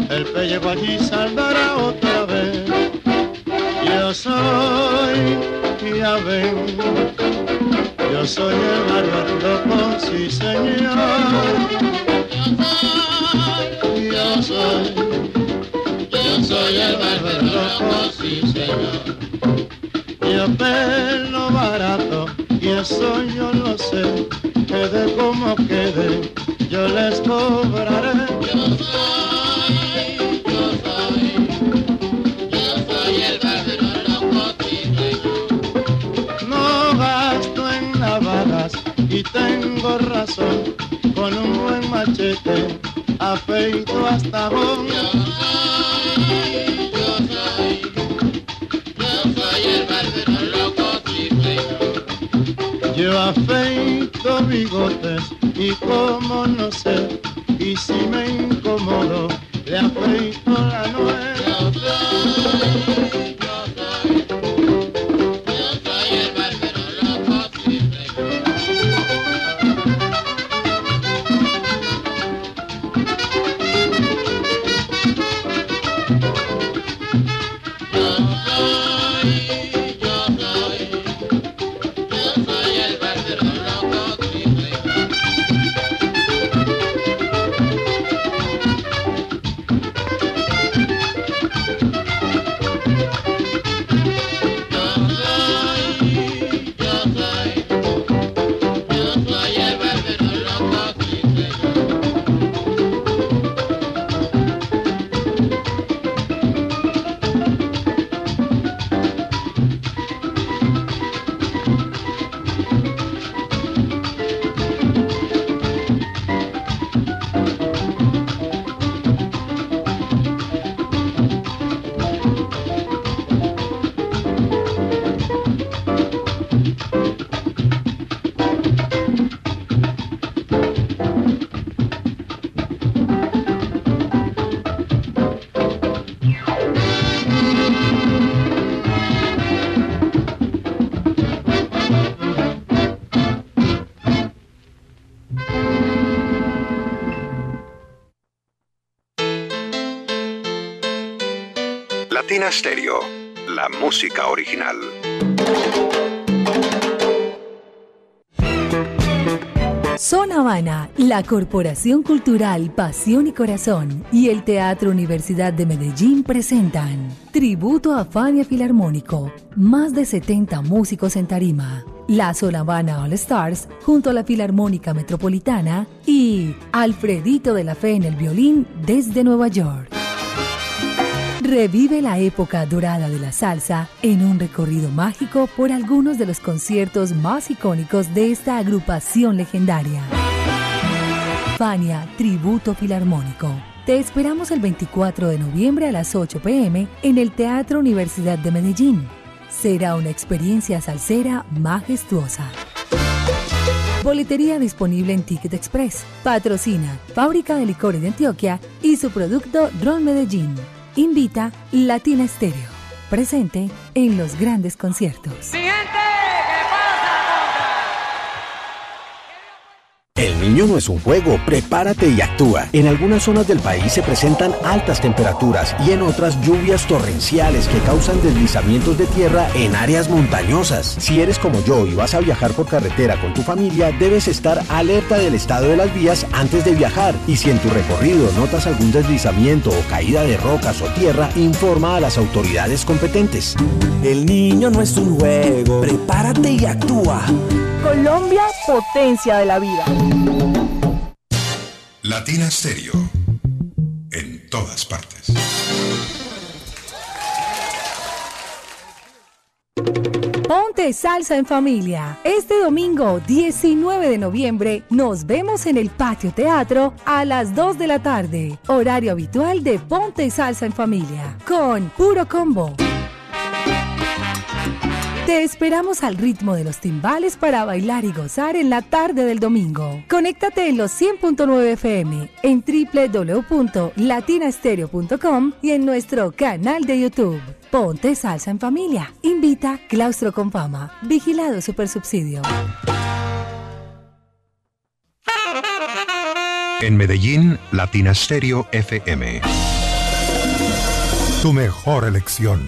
el 0.10 0.25
pellejo 0.25 0.69
allí 0.69 0.99
saldrá 0.99 1.75
otra 1.77 2.25
vez. 2.25 2.65
Yo 3.86 4.13
soy, 4.13 5.38
ya 5.97 6.15
ven, 6.15 6.55
yo 8.12 8.25
soy 8.25 8.55
el 8.55 8.84
barrio 8.91 9.99
sí 9.99 10.29
señor. 10.29 10.97
Yo 12.31 12.43
soy, 12.63 14.10
yo 14.12 14.41
soy, 14.41 14.86
yo 16.12 16.43
soy 16.43 16.75
el 16.75 18.12
sí 18.12 18.41
señor. 18.53 19.12
Yo 20.21 20.57
pelo 20.57 21.40
yo 22.82 22.86
soy, 22.86 23.36
yo 23.36 23.54
lo 23.54 23.78
sé, 23.78 24.28
quede 24.65 25.15
como 25.15 25.56
quede, 25.56 26.34
yo 26.67 26.88
les 26.88 27.20
cobraré. 27.20 28.26
Yo 28.41 28.65
soy, 28.82 30.17
yo 30.48 30.63
soy, 30.84 31.24
yo 32.50 32.65
soy 32.89 33.22
el 33.22 33.38
padrón 33.39 34.04
loco 34.08 34.56
tío. 34.56 35.13
No 36.48 36.98
gasto 36.98 37.72
en 37.72 37.91
navajas 38.00 38.72
y 39.10 39.22
tengo 39.22 40.00
razón, 40.00 40.76
con 41.13 41.38
un 41.38 41.62
buen 41.62 41.88
machete 41.91 42.80
afeito 43.20 44.08
hasta 44.08 44.50
vos. 44.50 45.40
Lleva 53.02 53.34
feito 53.48 54.44
bigote 54.44 55.16
y 55.56 55.72
como 55.72 56.46
no 56.46 56.72
sé, 56.72 57.20
y 57.58 57.76
si 57.76 57.94
me 58.12 58.30
incomodo, 58.30 59.28
le 59.66 59.80
afeito 59.80 60.52
la 60.52 60.86
nuez. 60.90 61.31
Latina 152.41 152.51
Stereo, 152.51 152.99
la 153.49 153.69
música 153.69 154.25
original. 154.25 154.75
Son 159.95 160.32
Habana, 160.32 160.89
la 160.97 161.21
Corporación 161.21 162.01
Cultural 162.01 162.73
Pasión 162.73 163.27
y 163.27 163.32
Corazón 163.32 164.04
y 164.12 164.30
el 164.30 164.43
Teatro 164.43 164.89
Universidad 164.89 165.54
de 165.54 165.67
Medellín 165.67 166.23
presentan 166.23 167.10
Tributo 167.32 167.93
a 167.93 168.06
Fania 168.06 168.43
Filarmónico, 168.43 169.32
más 169.56 169.93
de 169.93 170.06
70 170.06 170.62
músicos 170.63 171.17
en 171.17 171.27
tarima. 171.27 171.86
La 172.08 172.34
Habana 172.58 173.04
All 173.04 173.13
Stars 173.13 173.67
junto 173.84 174.10
a 174.10 174.13
la 174.13 174.23
Filarmónica 174.23 174.95
Metropolitana 174.95 175.86
y 176.08 176.56
Alfredito 176.71 177.54
de 177.54 177.65
la 177.65 177.75
Fe 177.75 177.91
en 177.91 178.04
el 178.04 178.15
violín 178.15 178.65
desde 178.84 179.23
Nueva 179.23 179.47
York. 179.47 180.01
Revive 181.52 182.02
la 182.02 182.18
época 182.18 182.66
dorada 182.66 183.10
de 183.10 183.20
la 183.20 183.34
salsa 183.34 183.90
en 184.02 184.24
un 184.24 184.40
recorrido 184.40 184.90
mágico 184.90 185.50
por 185.58 185.74
algunos 185.74 186.18
de 186.18 186.26
los 186.26 186.40
conciertos 186.40 187.12
más 187.12 187.52
icónicos 187.52 188.14
de 188.14 188.32
esta 188.32 188.58
agrupación 188.58 189.36
legendaria. 189.36 190.02
Fania 191.58 192.08
Tributo 192.18 192.74
Filarmónico. 192.74 193.54
Te 193.86 194.00
esperamos 194.00 194.50
el 194.52 194.62
24 194.62 195.28
de 195.28 195.40
noviembre 195.40 195.90
a 195.90 195.92
las 195.92 196.16
8 196.16 196.42
pm 196.42 196.88
en 197.04 197.18
el 197.18 197.34
Teatro 197.34 197.82
Universidad 197.82 198.40
de 198.40 198.50
Medellín. 198.50 199.06
Será 199.50 199.98
una 199.98 200.10
experiencia 200.10 200.80
salsera 200.80 201.46
majestuosa. 201.52 202.50
Boletería 204.06 204.58
disponible 204.58 205.12
en 205.12 205.24
Ticket 205.24 205.54
Express. 205.54 206.06
Patrocina 206.24 206.98
Fábrica 207.14 207.58
de 207.58 207.66
Licores 207.66 208.00
de 208.00 208.08
Antioquia 208.08 208.62
y 208.82 208.96
su 208.96 209.12
producto 209.12 209.70
Drone 209.82 210.06
Medellín 210.06 210.56
invita 210.95 211.51
Latina 211.71 212.27
Stereo, 212.27 212.69
presente 213.10 213.69
en 213.95 214.17
los 214.17 214.39
grandes 214.39 214.75
conciertos. 214.77 215.51
El 220.21 220.39
niño 220.39 220.67
no 220.67 220.77
es 220.77 220.88
un 220.88 220.99
juego, 220.99 221.39
prepárate 221.47 222.07
y 222.07 222.21
actúa. 222.21 222.67
En 222.73 222.86
algunas 222.86 223.23
zonas 223.23 223.47
del 223.47 223.60
país 223.60 223.91
se 223.91 224.03
presentan 224.03 224.53
altas 224.63 225.01
temperaturas 225.01 225.75
y 225.84 225.93
en 225.93 226.03
otras 226.03 226.39
lluvias 226.41 226.86
torrenciales 226.86 227.67
que 227.67 227.79
causan 227.79 228.21
deslizamientos 228.21 228.99
de 228.99 229.07
tierra 229.07 229.47
en 229.55 229.75
áreas 229.75 230.12
montañosas. 230.12 230.95
Si 230.99 231.21
eres 231.21 231.39
como 231.39 231.63
yo 231.63 231.88
y 231.88 231.95
vas 231.95 232.13
a 232.13 232.19
viajar 232.19 232.51
por 232.51 232.67
carretera 232.67 233.19
con 233.19 233.34
tu 233.34 233.41
familia, 233.41 233.91
debes 233.97 234.27
estar 234.27 234.62
alerta 234.69 235.17
del 235.17 235.34
estado 235.34 235.69
de 235.69 235.77
las 235.77 235.91
vías 235.91 236.27
antes 236.34 236.65
de 236.65 236.75
viajar. 236.75 237.15
Y 237.25 237.38
si 237.38 237.49
en 237.49 237.57
tu 237.57 237.69
recorrido 237.69 238.31
notas 238.34 238.67
algún 238.67 238.91
deslizamiento 238.91 239.71
o 239.71 239.89
caída 239.89 240.21
de 240.23 240.38
rocas 240.38 240.84
o 240.84 240.86
tierra, 240.89 241.31
informa 241.36 241.95
a 241.95 241.99
las 241.99 242.19
autoridades 242.19 242.86
competentes. 242.86 243.55
El 244.03 244.27
niño 244.27 244.69
no 244.69 244.84
es 244.84 244.95
un 244.97 245.17
juego, 245.17 245.81
prepárate 245.81 246.51
y 246.51 246.65
actúa. 246.65 247.25
Colombia, 247.82 248.44
potencia 248.65 249.38
de 249.38 249.46
la 249.46 249.60
vida. 249.60 249.86
Latina 252.04 252.50
Stereo. 252.52 252.94
En 254.12 254.50
todas 254.50 254.86
partes. 254.86 255.32
Ponte 260.48 260.94
salsa 260.94 261.38
en 261.38 261.46
familia. 261.46 262.20
Este 262.24 262.60
domingo 262.60 263.22
19 263.26 264.10
de 264.10 264.17
noviembre 264.17 264.84
nos 264.89 265.26
vemos 265.26 265.65
en 265.65 265.78
el 265.78 265.89
Patio 265.89 266.34
Teatro 266.34 266.94
a 267.06 267.26
las 267.26 267.56
2 267.56 267.78
de 267.78 267.88
la 267.88 268.00
tarde. 268.04 268.60
Horario 268.67 269.12
habitual 269.12 269.63
de 269.63 269.80
Ponte 269.80 270.30
salsa 270.30 270.65
en 270.65 270.74
familia. 270.74 271.38
Con 271.48 271.89
Puro 271.89 272.28
Combo. 272.28 272.76
Te 275.32 275.44
esperamos 275.44 276.04
al 276.04 276.17
ritmo 276.17 276.56
de 276.56 276.65
los 276.65 276.80
timbales 276.80 277.38
para 277.38 277.63
bailar 277.63 278.04
y 278.04 278.12
gozar 278.12 278.58
en 278.58 278.70
la 278.70 278.82
tarde 278.82 279.24
del 279.24 279.39
domingo. 279.39 280.04
Conéctate 280.10 280.67
en 280.67 280.76
los 280.76 280.91
100.9 280.91 281.72
FM, 281.72 282.30
en 282.44 282.62
www.latinastereo.com 282.67 285.54
y 285.62 285.72
en 285.72 285.86
nuestro 285.86 286.34
canal 286.34 286.84
de 286.84 287.00
YouTube. 287.00 287.39
Ponte 287.72 288.13
salsa 288.15 288.52
en 288.52 288.60
familia. 288.60 289.13
Invita 289.22 289.80
Claustro 289.88 290.34
con 290.34 290.52
Fama. 290.52 290.91
Vigilado 291.04 291.62
Supersubsidio. 291.62 292.41
En 296.82 296.98
Medellín, 296.98 297.58
Latina 297.72 298.13
Stereo 298.13 298.67
FM. 298.74 299.39
Tu 301.41 301.54
mejor 301.54 302.04
elección. 302.04 302.67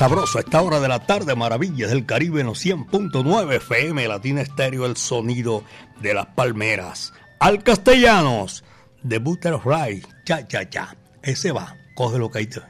Sabroso 0.00 0.38
a 0.38 0.40
esta 0.40 0.62
hora 0.62 0.80
de 0.80 0.88
la 0.88 1.00
tarde, 1.00 1.36
maravillas 1.36 1.90
del 1.90 2.06
Caribe 2.06 2.40
en 2.40 2.46
los 2.46 2.64
100.9 2.64 3.56
FM, 3.56 4.08
Latina 4.08 4.40
Estéreo, 4.40 4.86
el 4.86 4.96
sonido 4.96 5.62
de 6.00 6.14
las 6.14 6.24
palmeras. 6.24 7.12
Al 7.38 7.62
castellanos, 7.62 8.64
de 9.02 9.18
Butterfly, 9.18 10.02
cha 10.24 10.48
cha 10.48 10.70
cha. 10.70 10.96
Ese 11.20 11.52
va, 11.52 11.76
cógelo 11.94 12.30
que 12.30 12.38
ahí 12.38 12.46
te. 12.46 12.69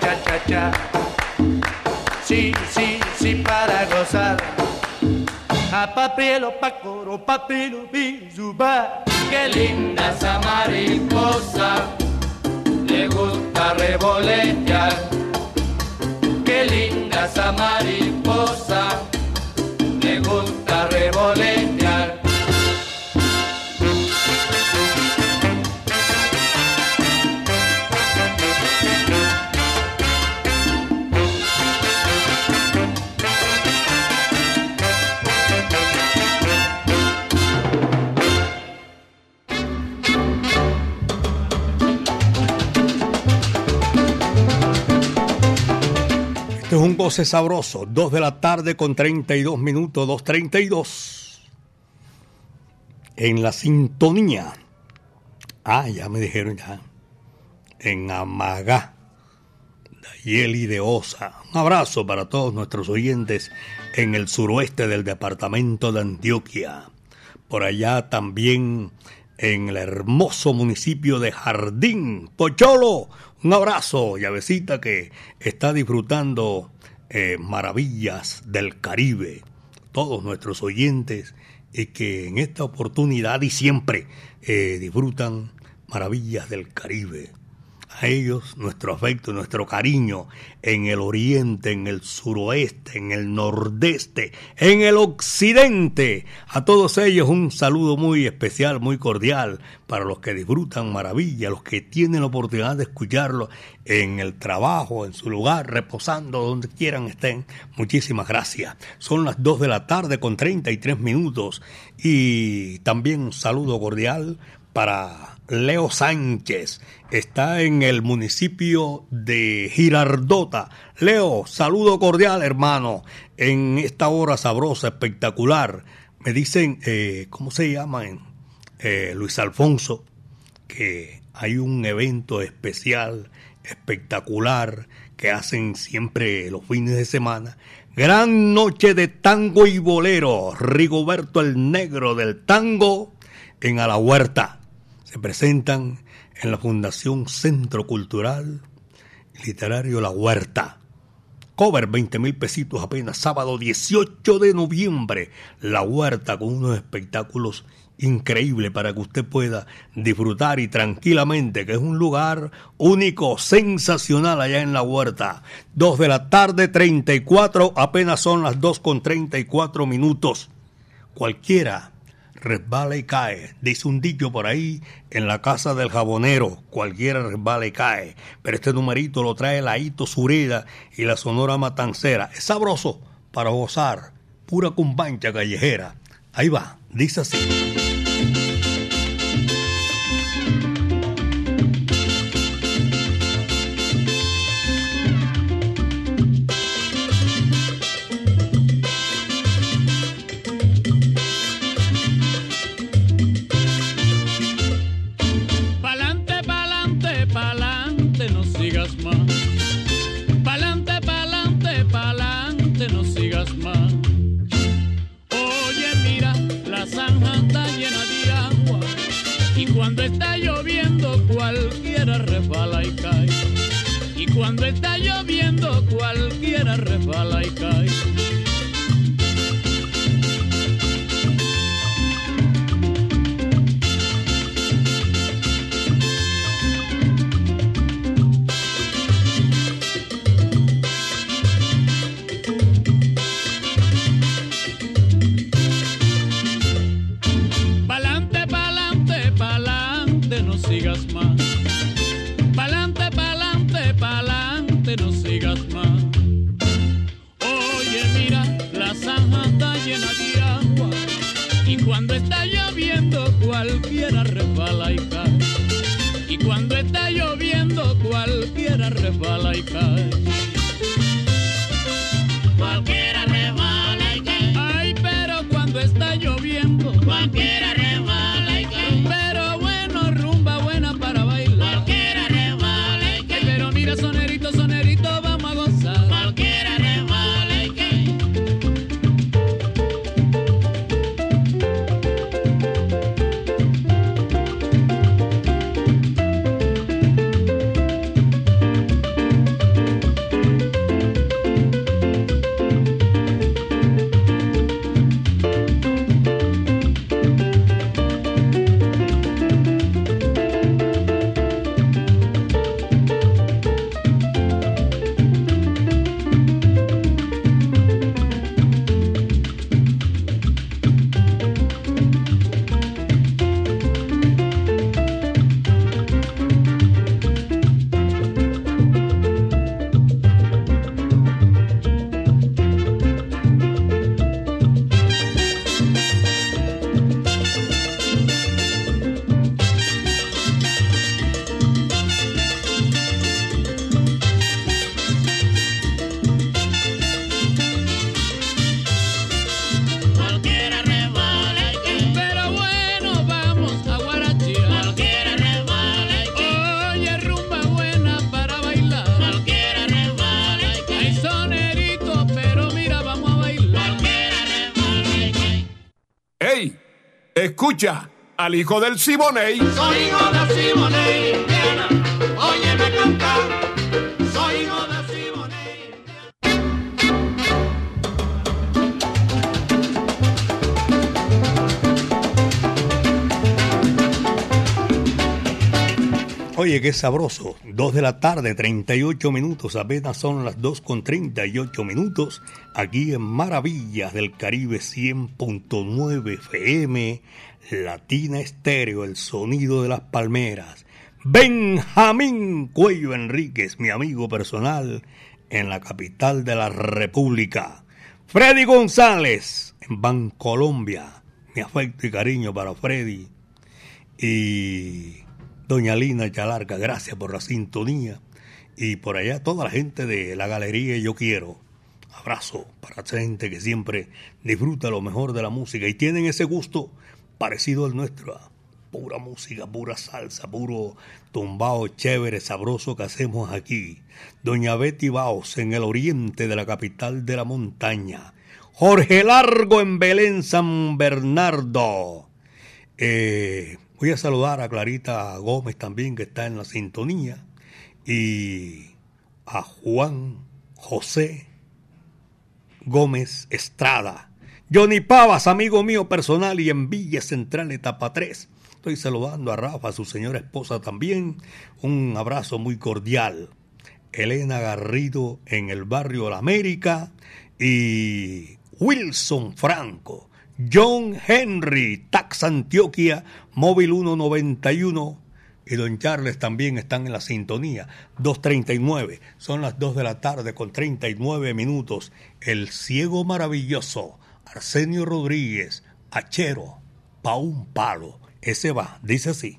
Cha 0.00 0.14
cha 0.24 0.44
cha. 0.48 0.72
Sí, 2.24 2.52
sí, 2.70 2.98
sí, 3.18 3.34
para 3.36 3.84
gozar. 3.86 4.36
A 5.72 5.86
papelo, 5.94 6.52
pa 6.60 6.70
coro, 6.80 7.18
papelo, 7.18 7.86
bizuba. 7.92 9.04
Qué 9.30 9.48
linda 9.48 10.12
esa 10.12 10.38
mariposa, 10.40 11.86
le 12.86 13.08
gusta 13.08 13.74
revolotear. 13.74 14.94
Qué 16.44 16.64
linda 16.64 17.26
esa 17.26 17.52
mariposa, 17.52 19.02
le 20.00 20.20
gusta 20.20 20.88
revolotear. 20.88 21.85
Es 46.76 46.82
un 46.82 46.96
goce 46.96 47.24
sabroso. 47.24 47.86
2 47.86 48.12
de 48.12 48.20
la 48.20 48.40
tarde 48.40 48.76
con 48.76 48.94
32 48.94 49.58
minutos, 49.58 50.08
2.32. 50.08 51.40
En 53.16 53.42
la 53.42 53.52
sintonía. 53.52 54.52
Ah, 55.64 55.88
ya 55.88 56.08
me 56.08 56.20
dijeron 56.20 56.56
ya. 56.56 56.80
En 57.80 58.10
Amagá. 58.10 58.94
Dayeli 60.02 60.66
de 60.66 60.80
Osa. 60.80 61.40
Un 61.52 61.58
abrazo 61.58 62.06
para 62.06 62.28
todos 62.28 62.52
nuestros 62.52 62.88
oyentes 62.88 63.50
en 63.94 64.14
el 64.14 64.28
suroeste 64.28 64.86
del 64.86 65.02
departamento 65.02 65.92
de 65.92 66.02
Antioquia. 66.02 66.90
Por 67.48 67.64
allá 67.64 68.10
también 68.10 68.92
en 69.38 69.68
el 69.68 69.76
hermoso 69.76 70.52
municipio 70.52 71.18
de 71.18 71.32
Jardín, 71.32 72.30
Pocholo. 72.36 73.08
Un 73.46 73.52
abrazo, 73.52 74.18
llavecita 74.18 74.80
que 74.80 75.12
está 75.38 75.72
disfrutando 75.72 76.72
eh, 77.08 77.36
maravillas 77.38 78.42
del 78.44 78.80
Caribe. 78.80 79.44
Todos 79.92 80.24
nuestros 80.24 80.64
oyentes 80.64 81.36
y 81.72 81.86
que 81.86 82.26
en 82.26 82.38
esta 82.38 82.64
oportunidad 82.64 83.42
y 83.42 83.50
siempre 83.50 84.08
eh, 84.42 84.78
disfrutan 84.80 85.52
maravillas 85.86 86.50
del 86.50 86.72
Caribe. 86.74 87.30
A 87.98 88.08
ellos 88.08 88.58
nuestro 88.58 88.92
afecto, 88.92 89.32
nuestro 89.32 89.64
cariño 89.64 90.28
en 90.60 90.84
el 90.84 91.00
oriente, 91.00 91.72
en 91.72 91.86
el 91.86 92.02
suroeste, 92.02 92.98
en 92.98 93.10
el 93.10 93.34
nordeste, 93.34 94.32
en 94.58 94.82
el 94.82 94.98
occidente. 94.98 96.26
A 96.48 96.66
todos 96.66 96.98
ellos 96.98 97.26
un 97.26 97.50
saludo 97.50 97.96
muy 97.96 98.26
especial, 98.26 98.80
muy 98.80 98.98
cordial 98.98 99.60
para 99.86 100.04
los 100.04 100.18
que 100.18 100.34
disfrutan 100.34 100.92
maravilla, 100.92 101.48
los 101.48 101.62
que 101.62 101.80
tienen 101.80 102.20
la 102.20 102.26
oportunidad 102.26 102.76
de 102.76 102.82
escucharlo 102.82 103.48
en 103.86 104.20
el 104.20 104.34
trabajo, 104.34 105.06
en 105.06 105.14
su 105.14 105.30
lugar, 105.30 105.70
reposando, 105.70 106.42
donde 106.42 106.68
quieran 106.68 107.06
estén. 107.06 107.46
Muchísimas 107.78 108.28
gracias. 108.28 108.76
Son 108.98 109.24
las 109.24 109.42
2 109.42 109.60
de 109.60 109.68
la 109.68 109.86
tarde 109.86 110.20
con 110.20 110.36
33 110.36 110.98
minutos 110.98 111.62
y 111.96 112.80
también 112.80 113.22
un 113.22 113.32
saludo 113.32 113.80
cordial 113.80 114.38
para 114.74 115.35
Leo 115.48 115.90
Sánchez. 115.90 116.80
Está 117.10 117.62
en 117.62 117.82
el 117.82 118.02
municipio 118.02 119.06
de 119.10 119.70
Girardota. 119.72 120.70
Leo, 120.98 121.44
saludo 121.46 121.98
cordial, 121.98 122.42
hermano. 122.42 123.04
En 123.36 123.78
esta 123.78 124.08
hora 124.08 124.36
sabrosa, 124.36 124.88
espectacular. 124.88 125.84
Me 126.20 126.32
dicen, 126.32 126.80
eh, 126.84 127.26
¿cómo 127.30 127.50
se 127.50 127.70
llama? 127.70 128.04
Eh, 128.80 129.12
Luis 129.14 129.38
Alfonso, 129.38 130.04
que 130.66 131.22
hay 131.32 131.58
un 131.58 131.84
evento 131.84 132.42
especial, 132.42 133.30
espectacular, 133.62 134.88
que 135.16 135.30
hacen 135.30 135.76
siempre 135.76 136.50
los 136.50 136.64
fines 136.64 136.96
de 136.96 137.04
semana. 137.04 137.56
Gran 137.94 138.52
noche 138.52 138.94
de 138.94 139.08
tango 139.08 139.66
y 139.66 139.78
bolero. 139.78 140.54
Rigoberto 140.58 141.40
el 141.40 141.70
Negro 141.70 142.14
del 142.14 142.44
Tango 142.44 143.12
en 143.60 143.78
A 143.78 143.86
la 143.86 143.96
Huerta 143.96 144.60
se 145.16 145.22
presentan 145.22 146.00
en 146.42 146.50
la 146.50 146.58
Fundación 146.58 147.26
Centro 147.26 147.86
Cultural 147.86 148.60
Literario 149.46 150.02
La 150.02 150.10
Huerta. 150.10 150.76
Cover 151.54 151.86
20 151.86 152.18
mil 152.18 152.36
pesitos 152.36 152.82
apenas, 152.82 153.16
sábado 153.16 153.56
18 153.56 154.38
de 154.38 154.52
noviembre. 154.52 155.30
La 155.62 155.80
Huerta 155.80 156.38
con 156.38 156.52
unos 156.52 156.76
espectáculos 156.76 157.64
increíbles 157.96 158.72
para 158.72 158.92
que 158.92 159.00
usted 159.00 159.24
pueda 159.24 159.66
disfrutar 159.94 160.60
y 160.60 160.68
tranquilamente, 160.68 161.64
que 161.64 161.72
es 161.72 161.78
un 161.78 161.96
lugar 161.96 162.50
único, 162.76 163.38
sensacional 163.38 164.42
allá 164.42 164.60
en 164.60 164.74
La 164.74 164.82
Huerta. 164.82 165.44
2 165.76 165.98
de 165.98 166.08
la 166.08 166.28
tarde, 166.28 166.68
34, 166.68 167.72
apenas 167.74 168.20
son 168.20 168.42
las 168.42 168.60
2 168.60 168.80
con 168.80 169.02
34 169.02 169.86
minutos. 169.86 170.50
Cualquiera 171.14 171.95
resbala 172.46 172.96
y 172.96 173.02
cae. 173.02 173.54
Dice 173.60 173.88
un 173.88 174.00
dicho 174.00 174.32
por 174.32 174.46
ahí, 174.46 174.82
en 175.10 175.26
la 175.26 175.42
casa 175.42 175.74
del 175.74 175.90
jabonero, 175.90 176.62
cualquiera 176.70 177.22
resbala 177.22 177.66
y 177.66 177.72
cae. 177.72 178.16
Pero 178.42 178.56
este 178.56 178.72
numerito 178.72 179.22
lo 179.22 179.34
trae 179.34 179.60
la 179.60 179.78
Hito 179.78 180.06
Sureda 180.06 180.64
y 180.96 181.04
la 181.04 181.16
Sonora 181.16 181.58
Matancera. 181.58 182.30
Es 182.34 182.44
sabroso 182.44 183.00
para 183.32 183.50
gozar, 183.50 184.12
pura 184.46 184.70
cumbancha 184.70 185.32
callejera. 185.32 185.96
Ahí 186.32 186.48
va, 186.48 186.78
dice 186.90 187.20
así. 187.20 187.85
Cuando 224.46 224.64
está 224.66 224.96
lloviendo, 224.96 225.84
cualquiera 225.86 226.76
resbala 226.76 227.44
y 227.44 227.50
cae. 227.50 227.95
Escucha 367.46 368.10
al 368.36 368.56
hijo 368.56 368.80
del 368.80 368.98
Siboney. 368.98 369.58
Soy 369.76 369.96
hijo 370.08 370.35
Oye, 386.66 386.80
qué 386.80 386.92
sabroso. 386.92 387.54
Dos 387.64 387.94
de 387.94 388.02
la 388.02 388.18
tarde, 388.18 388.56
38 388.56 389.30
minutos. 389.30 389.76
Apenas 389.76 390.16
son 390.16 390.44
las 390.44 390.60
2 390.60 390.80
con 390.80 391.04
38 391.04 391.84
minutos. 391.84 392.42
Aquí 392.74 393.14
en 393.14 393.22
Maravillas 393.22 394.12
del 394.12 394.36
Caribe 394.36 394.78
100.9 394.78 396.34
FM. 396.34 397.22
Latina 397.70 398.40
Estéreo, 398.40 399.04
el 399.04 399.14
sonido 399.14 399.84
de 399.84 399.90
las 399.90 400.00
palmeras. 400.00 400.86
Benjamín 401.22 402.66
Cuello 402.66 403.14
Enríquez, 403.14 403.78
mi 403.78 403.90
amigo 403.90 404.28
personal, 404.28 405.04
en 405.50 405.68
la 405.68 405.78
capital 405.78 406.42
de 406.42 406.56
la 406.56 406.68
República. 406.68 407.84
Freddy 408.26 408.64
González, 408.64 409.76
en 409.82 410.00
Bancolombia. 410.02 411.22
Mi 411.54 411.62
afecto 411.62 412.08
y 412.08 412.10
cariño 412.10 412.52
para 412.52 412.74
Freddy. 412.74 413.28
Y 414.18 415.25
Doña 415.68 415.96
Lina 415.96 416.30
Chalarca, 416.30 416.76
gracias 416.76 417.16
por 417.16 417.32
la 417.32 417.40
sintonía. 417.40 418.20
Y 418.76 418.96
por 418.96 419.16
allá 419.16 419.42
toda 419.42 419.64
la 419.64 419.70
gente 419.70 420.06
de 420.06 420.36
la 420.36 420.46
Galería 420.46 420.96
Yo 420.98 421.14
Quiero. 421.14 421.58
Abrazo 422.12 422.68
para 422.80 423.02
esa 423.02 423.18
gente 423.18 423.50
que 423.50 423.60
siempre 423.60 424.08
disfruta 424.44 424.90
lo 424.90 425.00
mejor 425.00 425.32
de 425.32 425.42
la 425.42 425.50
música 425.50 425.88
y 425.88 425.94
tienen 425.94 426.26
ese 426.26 426.44
gusto 426.44 426.92
parecido 427.36 427.84
al 427.84 427.96
nuestro. 427.96 428.38
Pura 428.92 429.18
música, 429.18 429.66
pura 429.66 429.96
salsa, 429.96 430.48
puro 430.48 430.94
tumbao 431.32 431.88
chévere, 431.88 432.40
sabroso 432.40 432.94
que 432.94 433.02
hacemos 433.02 433.50
aquí. 433.50 433.98
Doña 434.44 434.76
Betty 434.76 435.08
Baos 435.08 435.58
en 435.58 435.72
el 435.72 435.82
oriente 435.82 436.46
de 436.46 436.54
la 436.54 436.64
capital 436.64 437.26
de 437.26 437.36
la 437.36 437.44
montaña. 437.44 438.34
Jorge 438.72 439.24
Largo 439.24 439.80
en 439.80 439.98
Belén, 439.98 440.44
San 440.44 440.96
Bernardo. 440.96 442.28
Eh, 442.98 443.78
Voy 443.98 444.10
a 444.10 444.18
saludar 444.18 444.60
a 444.60 444.68
Clarita 444.68 445.38
Gómez 445.38 445.76
también, 445.76 446.16
que 446.16 446.24
está 446.24 446.44
en 446.44 446.58
la 446.58 446.66
sintonía, 446.66 447.46
y 448.04 448.90
a 449.46 449.62
Juan 449.62 450.44
José 450.74 451.46
Gómez 452.84 453.46
Estrada. 453.48 454.30
Johnny 454.72 455.00
Pavas, 455.00 455.46
amigo 455.46 455.82
mío 455.82 456.10
personal 456.10 456.60
y 456.60 456.68
en 456.68 456.90
Villa 456.90 457.22
Central, 457.22 457.72
etapa 457.72 458.12
3. 458.12 458.50
Estoy 458.72 458.96
saludando 458.96 459.50
a 459.50 459.56
Rafa, 459.56 459.92
su 459.92 460.04
señora 460.04 460.40
esposa 460.40 460.82
también. 460.82 461.38
Un 461.80 462.14
abrazo 462.18 462.58
muy 462.58 462.76
cordial. 462.76 463.48
Elena 464.12 464.60
Garrido 464.60 465.40
en 465.46 465.70
el 465.70 465.84
barrio 465.84 466.28
La 466.28 466.36
América 466.36 467.12
y 467.58 468.58
Wilson 468.78 469.56
Franco 469.56 470.28
John 470.58 471.18
Henry, 471.26 472.06
Tax 472.08 472.42
Antioquia, 472.42 473.24
Móvil 473.52 473.90
191 473.90 475.20
y 475.66 475.74
Don 475.74 475.98
Charles 475.98 476.38
también 476.38 476.78
están 476.78 477.06
en 477.06 477.12
la 477.12 477.20
sintonía. 477.20 477.88
2.39, 478.18 479.20
son 479.36 479.60
las 479.60 479.78
2 479.78 479.96
de 479.96 480.04
la 480.04 480.20
tarde 480.20 480.54
con 480.54 480.72
39 480.72 481.52
minutos. 481.52 482.12
El 482.40 482.70
ciego 482.70 483.24
maravilloso, 483.24 484.18
Arsenio 484.46 485.04
Rodríguez, 485.04 485.84
Achero, 486.10 486.78
pa' 487.20 487.36
un 487.36 487.66
palo. 487.66 488.18
Ese 488.40 488.72
va, 488.72 488.98
dice 489.02 489.30
así. 489.30 489.58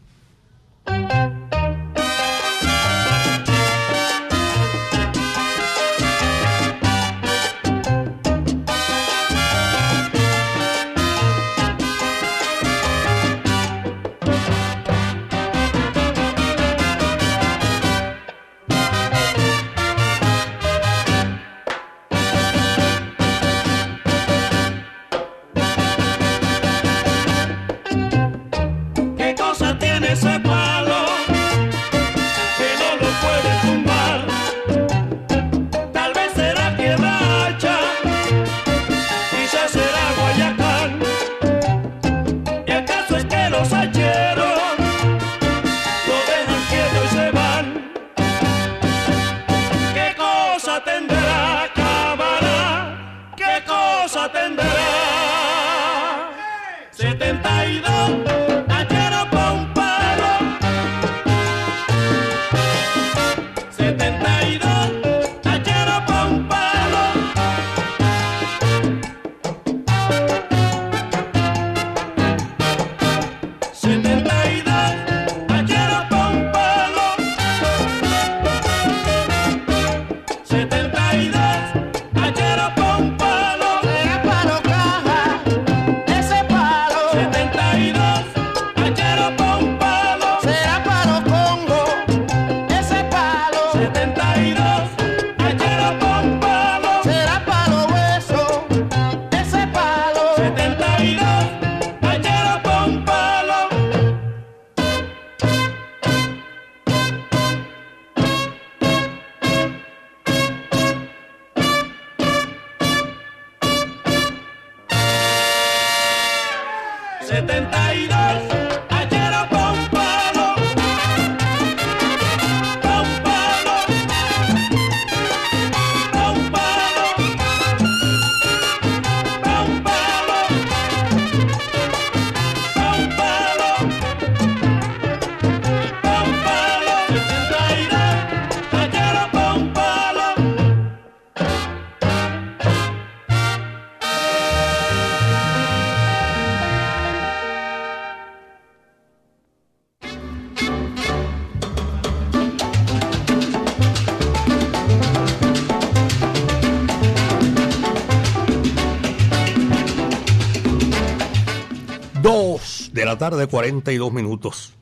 La 163.18 163.32
tarde, 163.32 163.47
42 163.47 164.13
minutos. 164.13 164.76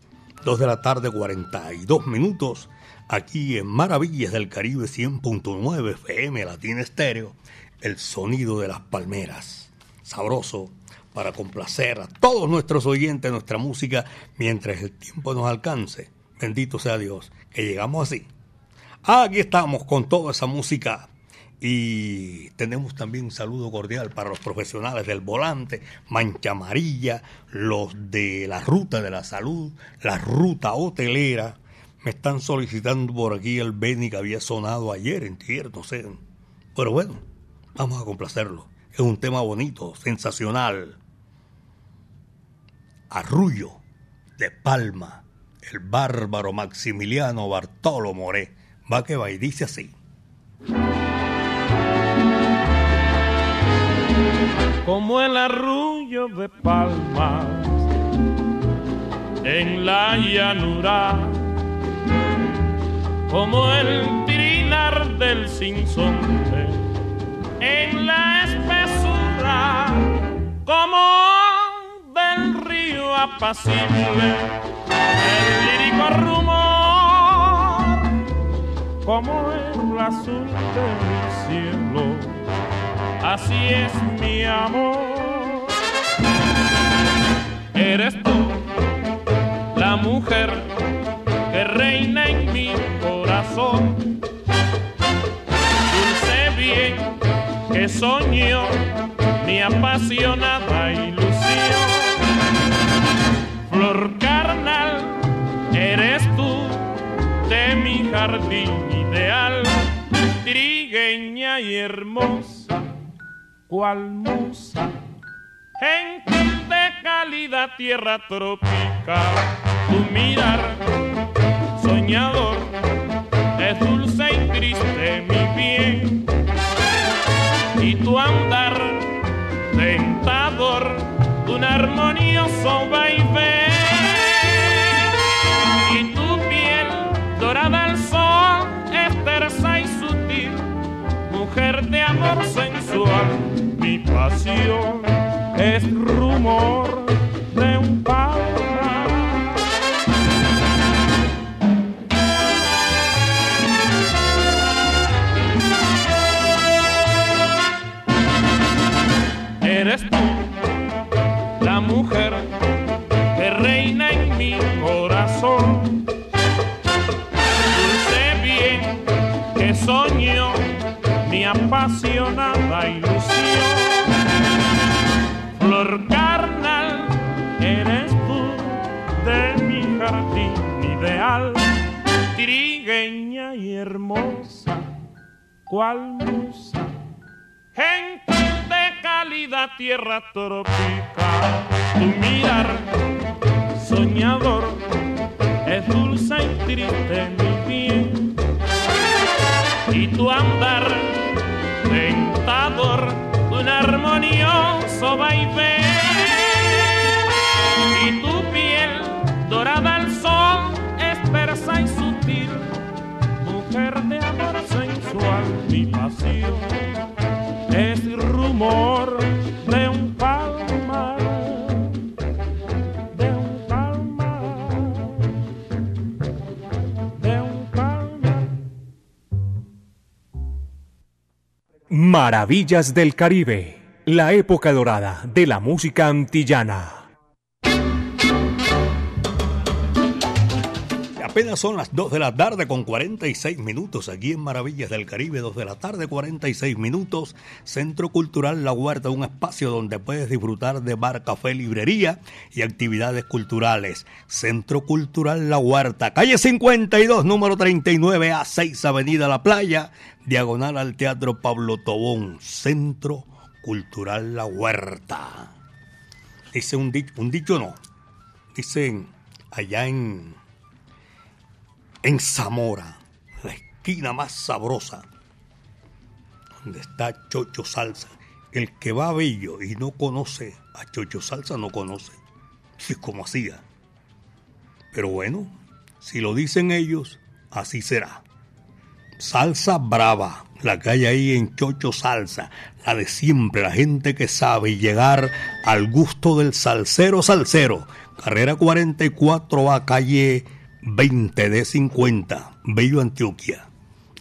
Dos 0.43 0.59
de 0.59 0.67
la 0.67 0.81
tarde, 0.81 1.09
42 1.09 2.05
minutos. 2.05 2.67
Aquí 3.07 3.57
en 3.57 3.65
Maravillas 3.65 4.33
del 4.33 4.49
Caribe 4.49 4.87
100.9 4.87 5.93
FM 5.93 6.43
Latina 6.43 6.81
Estéreo. 6.81 7.33
El 7.79 7.97
sonido 7.97 8.59
de 8.59 8.67
las 8.67 8.81
palmeras. 8.81 9.71
Sabroso 10.01 10.69
para 11.13 11.31
complacer 11.31 12.01
a 12.01 12.07
todos 12.07 12.49
nuestros 12.49 12.85
oyentes 12.85 13.31
nuestra 13.31 13.57
música 13.57 14.03
mientras 14.37 14.81
el 14.81 14.91
tiempo 14.91 15.33
nos 15.33 15.47
alcance. 15.47 16.09
Bendito 16.37 16.77
sea 16.77 16.97
Dios, 16.97 17.31
que 17.51 17.63
llegamos 17.63 18.09
así. 18.09 18.27
Aquí 19.03 19.39
estamos 19.39 19.85
con 19.85 20.09
toda 20.09 20.31
esa 20.31 20.45
música 20.45 21.07
y 21.67 22.51
tenemos 22.51 22.93
también 22.93 23.25
un 23.25 23.31
saludo 23.31 23.71
cordial 23.71 24.11
para 24.11 24.29
los 24.29 24.37
profesionales 24.37 25.07
del 25.07 25.19
volante, 25.19 25.81
Mancha 26.09 26.51
Amarilla, 26.51 27.23
los 27.49 27.91
de 28.11 28.45
la 28.47 28.61
Ruta 28.61 29.01
de 29.01 29.09
la 29.09 29.23
Salud, 29.23 29.71
la 30.03 30.19
Ruta 30.19 30.73
Hotelera. 30.73 31.57
Me 32.03 32.11
están 32.11 32.39
solicitando 32.39 33.11
por 33.15 33.33
aquí 33.33 33.57
el 33.57 33.71
Beni 33.71 34.11
que 34.11 34.17
había 34.17 34.39
sonado 34.39 34.91
ayer, 34.91 35.23
entiendo, 35.23 35.71
no 35.73 35.83
sé. 35.83 36.05
Pero 36.75 36.91
bueno, 36.91 37.19
vamos 37.73 37.99
a 37.99 38.05
complacerlo. 38.05 38.67
Es 38.93 38.99
un 38.99 39.17
tema 39.17 39.41
bonito, 39.41 39.95
sensacional. 39.95 40.99
Arrullo 43.09 43.71
de 44.37 44.51
Palma, 44.51 45.23
el 45.71 45.79
bárbaro 45.79 46.53
Maximiliano 46.53 47.49
Bartolo 47.49 48.13
Moré. 48.13 48.53
Va 48.93 49.03
que 49.03 49.15
va 49.15 49.31
y 49.31 49.39
dice 49.39 49.63
así. 49.63 49.89
Como 54.85 55.19
el 55.19 55.35
arrullo 55.35 56.27
de 56.27 56.47
palmas 56.47 57.45
en 59.43 59.83
la 59.85 60.15
llanura, 60.15 61.17
como 63.31 63.67
el 63.73 64.25
trinar 64.25 65.17
del 65.17 65.49
sinsonte 65.49 66.67
en 67.59 68.05
la 68.05 68.43
espesura, 68.43 69.87
como 70.65 70.97
del 72.13 72.65
río 72.65 73.15
apacible, 73.15 74.35
el 74.89 75.47
lírico 75.65 76.09
rumor, 76.21 77.83
como 79.03 79.51
el 79.51 79.99
azul 79.99 80.45
del 80.75 81.31
cielo, 81.47 81.84
así 83.33 83.59
es 83.69 83.93
mi 84.21 84.43
amor. 84.43 85.67
Eres 87.73 88.15
tú 88.23 88.37
la 89.75 89.95
mujer 89.95 90.49
que 91.51 91.63
reina 91.63 92.27
en 92.27 92.53
mi 92.53 92.71
corazón. 93.01 94.21
Dulce 95.93 96.39
bien 96.57 96.95
que 97.73 97.89
soñó 97.89 98.63
mi 99.45 99.61
apasionada 99.61 100.93
ilusión. 100.93 101.85
Flor 103.71 104.17
carnal, 104.19 105.03
eres 105.73 106.23
tú 106.35 106.67
de 107.49 107.75
mi 107.75 108.09
jardín 108.11 108.71
ideal, 108.91 109.63
trigueña 110.43 111.59
y 111.59 111.75
hermosa, 111.75 112.64
cual 113.75 114.09
musa, 114.09 114.89
gentil 115.81 116.69
de 116.69 116.85
cálida 117.03 117.75
tierra 117.75 118.19
tropical, 118.29 119.35
tu 119.89 120.13
mirar 120.13 120.61
soñador 121.83 122.55
es 123.59 123.77
dulce 123.77 124.23
y 124.31 124.47
triste 124.57 125.25
mi 125.27 125.61
bien, 125.61 126.25
y 127.81 127.95
tu 127.95 128.17
andar 128.17 128.79
tentador, 129.75 130.95
un 131.45 131.63
armonioso 131.65 132.89
vaivén, 132.89 133.73
y 135.99 136.13
tu 136.15 136.39
piel 136.47 136.87
dorada 137.41 137.83
al 137.87 137.97
sol 137.97 138.69
es 138.93 139.25
tersa 139.25 139.81
y 139.81 139.87
sutil, 139.99 140.51
mujer 141.29 141.85
de 141.87 142.01
amor 142.01 142.41
sensual, 142.45 143.54
mi 143.85 143.99
pasión 143.99 145.03
es 145.57 145.83
rumor 145.93 147.05
de 147.53 147.77
un 147.77 148.01
palmar. 148.01 148.41
Eres 159.61 160.01
tú 160.09 160.25
la 161.61 161.79
mujer 161.79 162.33
que 163.37 163.49
reina 163.51 164.09
en 164.09 164.35
mi 164.35 164.57
corazón. 164.81 166.05
Dulce 167.77 168.25
bien 168.41 168.81
que 169.55 169.75
soñó 169.75 170.53
mi 171.29 171.43
apasionada 171.43 172.89
ilusión. 172.89 173.24
Carnal, 175.85 177.07
eres 177.61 178.09
tú 178.09 178.41
de 179.23 179.63
mi 179.63 179.99
jardín 179.99 180.53
ideal, 180.83 181.53
trigueña 182.35 183.53
y 183.53 183.75
hermosa, 183.75 184.79
cual 185.63 185.99
musa, 186.13 186.87
gentil 187.73 188.67
de 188.67 189.01
cálida 189.03 189.69
tierra 189.77 190.23
tropical. 190.33 191.67
Tu 191.93 192.05
mirar 192.19 192.67
soñador 193.87 194.63
es 195.67 195.87
dulce 195.87 196.35
y 196.43 196.65
triste 196.65 197.29
mi 197.37 197.67
bien, 197.67 198.35
y 199.93 200.07
tu 200.07 200.31
andar 200.31 200.87
tentador 201.83 203.34
armonioso 203.87 205.15
vaivén 205.17 205.83
y 208.05 208.21
tu 208.21 208.43
piel 208.51 208.93
dorada 209.47 209.95
al 209.97 210.11
sol 210.11 210.73
es 210.97 211.31
tersa 211.31 211.81
y 211.81 211.87
sutil. 211.87 212.49
Mujer 213.45 213.93
de 214.03 214.17
amor 214.17 214.55
sensual 214.67 215.43
mi 215.69 215.85
pasión 215.85 216.55
es 217.71 217.99
rumor 218.17 219.19
de 219.67 219.89
un 219.89 220.15
palmar 220.15 221.17
de 223.17 223.29
un 223.29 223.65
palmar 223.67 224.41
de 227.21 227.41
un 227.41 227.69
palmar. 227.71 228.47
Maravillas 231.89 232.93
del 232.93 233.13
Caribe, 233.15 233.74
la 234.05 234.33
época 234.33 234.71
dorada 234.71 235.23
de 235.33 235.47
la 235.47 235.59
música 235.59 236.07
antillana. 236.07 236.91
Apenas 241.23 241.59
son 241.59 241.75
las 241.75 241.93
2 241.93 242.11
de 242.11 242.19
la 242.19 242.33
tarde 242.33 242.67
con 242.67 242.83
46 242.83 243.57
minutos 243.57 244.07
aquí 244.07 244.31
en 244.31 244.39
Maravillas 244.39 244.91
del 244.91 245.07
Caribe, 245.07 245.39
2 245.39 245.55
de 245.55 245.65
la 245.65 245.75
tarde 245.75 246.07
46 246.07 246.77
minutos, 246.77 247.35
Centro 247.63 248.09
Cultural 248.09 248.63
La 248.63 248.71
Huerta, 248.71 249.09
un 249.09 249.23
espacio 249.23 249.71
donde 249.71 249.97
puedes 249.97 250.29
disfrutar 250.29 250.83
de 250.83 250.93
bar, 250.93 251.23
café, 251.23 251.55
librería 251.55 252.21
y 252.53 252.61
actividades 252.61 253.25
culturales. 253.25 254.05
Centro 254.27 254.85
Cultural 254.85 255.49
La 255.49 255.57
Huerta, 255.57 256.13
calle 256.13 256.37
52, 256.37 257.25
número 257.25 257.57
39 257.57 258.31
a 258.31 258.45
6, 258.45 258.85
Avenida 258.85 259.27
La 259.27 259.41
Playa, 259.41 259.91
diagonal 260.27 260.77
al 260.77 260.95
Teatro 260.95 261.41
Pablo 261.41 261.77
Tobón, 261.83 262.37
Centro 262.39 263.15
Cultural 263.15 263.34
La 263.65 264.45
Huerta. 264.45 265.51
Dice 266.53 266.75
un 266.75 266.91
dicho, 266.91 267.13
un 267.17 267.31
dicho 267.31 267.57
no, 267.57 267.73
dicen 268.55 269.07
allá 269.51 269.87
en 269.87 270.35
en 272.03 272.19
Zamora, 272.19 272.99
la 273.43 273.53
esquina 273.53 274.13
más 274.13 274.31
sabrosa, 274.31 275.01
donde 276.63 276.79
está 276.79 277.27
Chocho 277.29 277.65
Salsa. 277.65 278.09
El 278.51 278.77
que 278.77 278.91
va 278.91 279.09
a 279.09 279.13
Bello 279.13 279.61
y 279.63 279.75
no 279.75 279.89
conoce 279.89 280.55
a 280.75 280.85
Chocho 280.85 281.19
Salsa 281.19 281.57
no 281.57 281.71
conoce. 281.71 282.11
Sí, 282.77 282.93
como 282.93 283.25
hacía. 283.25 283.59
Pero 284.93 285.09
bueno, 285.09 285.47
si 285.99 286.21
lo 286.21 286.35
dicen 286.35 286.69
ellos, 286.69 287.19
así 287.49 287.81
será. 287.81 288.21
Salsa 289.17 289.79
Brava, 289.79 290.44
la 290.61 290.79
hay 290.85 291.05
ahí 291.05 291.35
en 291.35 291.55
Chocho 291.55 291.91
Salsa, 291.91 292.49
la 292.85 292.95
de 292.95 293.07
siempre, 293.07 293.61
la 293.61 293.71
gente 293.71 294.15
que 294.15 294.27
sabe 294.27 294.77
llegar 294.77 295.31
al 295.63 295.89
gusto 295.91 296.37
del 296.37 296.53
salsero 296.53 297.21
salsero. 297.21 297.87
Carrera 298.23 298.55
44 298.55 299.71
a 299.71 299.85
calle 299.85 300.45
20 300.81 301.49
de 301.49 301.65
50, 301.65 302.59
Bello 302.63 303.01
Antioquia. 303.01 303.67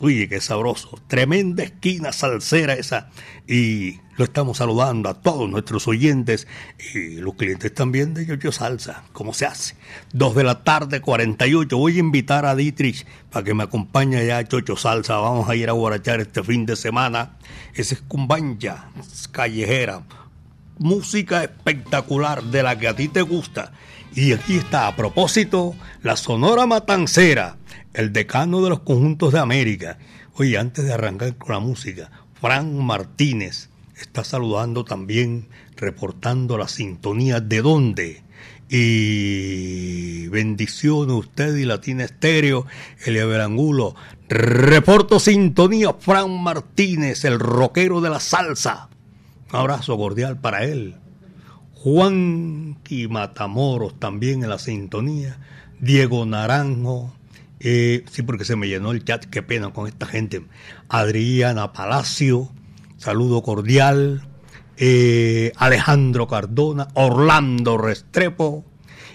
Oye, 0.01 0.29
qué 0.29 0.41
sabroso. 0.41 0.99
Tremenda 1.07 1.63
esquina 1.63 2.13
salsera 2.13 2.75
esa. 2.75 3.11
Y 3.47 4.01
lo 4.17 4.25
estamos 4.25 4.59
saludando 4.59 5.09
a 5.09 5.15
todos 5.15 5.49
nuestros 5.49 5.87
oyentes 5.87 6.49
y 6.95 7.17
los 7.17 7.35
clientes 7.35 7.73
también 7.73 8.13
de 8.13 8.27
Yoyo 8.27 8.51
Salsa. 8.51 9.05
¿Cómo 9.13 9.33
se 9.35 9.47
hace? 9.47 9.77
Dos 10.13 10.35
de 10.35 10.43
la 10.43 10.65
tarde, 10.65 11.01
48. 11.01 11.77
Voy 11.77 11.97
a 11.97 12.01
invitar 12.01 12.45
a 12.45 12.57
Dietrich 12.57 13.07
para 13.31 13.45
que 13.45 13.55
me 13.55 13.63
acompañe 13.63 14.17
allá 14.17 14.39
a 14.39 14.49
Chocho 14.49 14.77
Salsa. 14.77 15.17
Vamos 15.19 15.49
a 15.49 15.55
ir 15.55 15.69
a 15.69 15.73
guarachar 15.73 16.21
este 16.21 16.43
fin 16.43 16.67
de 16.67 16.75
semana. 16.75 17.37
Ese 17.75 17.95
es 17.95 18.01
cumbanja, 18.03 18.91
callejera. 19.31 20.03
Música 20.79 21.45
espectacular 21.45 22.43
de 22.43 22.65
la 22.65 22.77
que 22.77 22.89
a 22.89 22.97
ti 22.97 23.07
te 23.07 23.23
gusta. 23.23 23.73
Y 24.15 24.33
aquí 24.33 24.57
está, 24.57 24.87
a 24.87 24.97
propósito, 24.97 25.75
la 26.03 26.17
Sonora 26.17 26.67
Matancera 26.67 27.57
el 27.95 28.13
decano 28.13 28.61
de 28.63 28.71
los 28.71 28.81
conjuntos 28.81 29.33
de 29.33 29.39
América. 29.39 29.99
Oye, 30.35 30.59
antes 30.59 30.85
de 30.85 30.93
arrancar 30.93 31.37
con 31.37 31.53
la 31.53 31.61
música, 31.61 32.11
Fran 32.41 32.77
Martínez 32.85 33.71
está 33.97 34.25
saludando 34.25 34.85
también, 34.85 35.49
reportando 35.77 36.59
la 36.59 36.69
sintonía 36.69 37.41
de 37.41 37.63
dónde. 37.63 38.25
Y 38.69 40.27
bendiciones 40.29 41.15
usted 41.15 41.55
y 41.57 41.65
Latina 41.65 42.05
Estéreo, 42.05 42.67
Elia 43.05 43.25
Verangulo. 43.27 43.95
Reporto 44.29 45.21
sintonía, 45.21 45.93
Fran 45.93 46.43
Martínez, 46.43 47.25
el 47.25 47.39
rockero 47.39 48.01
de 48.01 48.11
la 48.11 48.21
salsa. 48.21 48.89
Un 49.53 49.61
abrazo 49.61 49.97
cordial 49.97 50.41
para 50.41 50.65
él. 50.65 50.97
Juan 51.85 52.79
Matamoros 53.11 54.01
también 54.01 54.43
en 54.43 54.49
la 54.49 54.59
sintonía. 54.59 55.37
Diego 55.81 56.25
Naranjo, 56.25 57.13
eh, 57.61 58.07
sí, 58.11 58.23
porque 58.23 58.47
se 58.47 58.57
me 58.57 58.69
llenó 58.69 58.93
el 58.93 59.05
chat, 59.05 59.27
qué 59.27 59.43
pena 59.43 59.71
con 59.71 59.87
esta 59.87 60.07
gente. 60.07 60.47
Adriana 60.89 61.75
Palacio, 61.75 62.51
saludo 62.97 63.43
cordial. 63.43 64.27
Eh, 64.79 65.53
Alejandro 65.57 66.27
Cardona, 66.27 66.89
Orlando 66.95 67.77
Restrepo. 67.77 68.65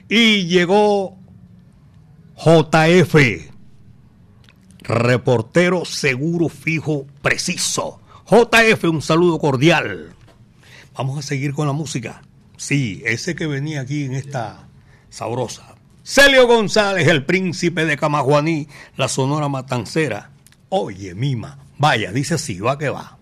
Y 0.07 0.45
llegó 0.45 1.17
JF, 2.38 3.15
reportero 4.82 5.86
seguro, 5.86 6.49
fijo, 6.49 7.07
preciso. 7.24 7.99
JF, 8.30 8.84
un 8.84 9.01
saludo 9.01 9.39
cordial. 9.39 10.13
Vamos 10.95 11.17
a 11.17 11.24
seguir 11.24 11.55
con 11.55 11.65
la 11.65 11.74
música. 11.74 12.22
Sí, 12.60 13.01
ese 13.05 13.36
que 13.36 13.47
venía 13.47 13.80
aquí 13.80 14.03
en 14.03 14.16
esta 14.16 14.68
sabrosa. 15.10 15.76
Celio 16.03 16.45
González, 16.45 17.07
el 17.07 17.26
príncipe 17.26 17.86
de 17.86 17.95
Camajuaní, 17.95 18.68
la 18.97 19.07
sonora 19.07 19.47
matancera. 19.47 20.32
Oye, 20.68 21.16
Mima, 21.16 21.57
vaya, 21.78 22.12
dice 22.12 22.34
así, 22.34 22.60
va 22.60 22.78
que 22.78 22.89
va. 22.89 23.18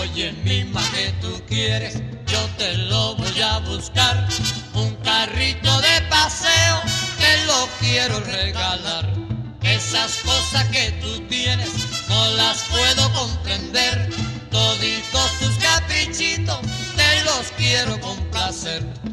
Oye, 0.00 0.32
Mima, 0.44 0.82
que 0.92 1.12
tú 1.20 1.42
quieres, 1.46 2.02
te 2.56 2.76
lo 2.76 3.14
voy 3.16 3.40
a 3.40 3.58
buscar. 3.60 4.28
Un 4.74 4.94
carrito 4.96 5.80
de 5.80 6.00
paseo 6.08 6.82
lo 7.48 7.68
quiero 7.80 8.20
regalar. 8.20 9.06
Esas 9.62 10.18
cosas 10.18 10.68
que 10.68 10.92
tú 11.00 11.20
tienes 11.28 11.70
no 12.08 12.28
las 12.32 12.64
puedo 12.64 13.12
comprender. 13.12 14.10
Toditos 14.50 15.30
tus 15.40 15.56
caprichitos 15.58 16.60
te 16.96 17.24
los 17.24 17.52
quiero 17.56 18.00
complacer. 18.00 19.07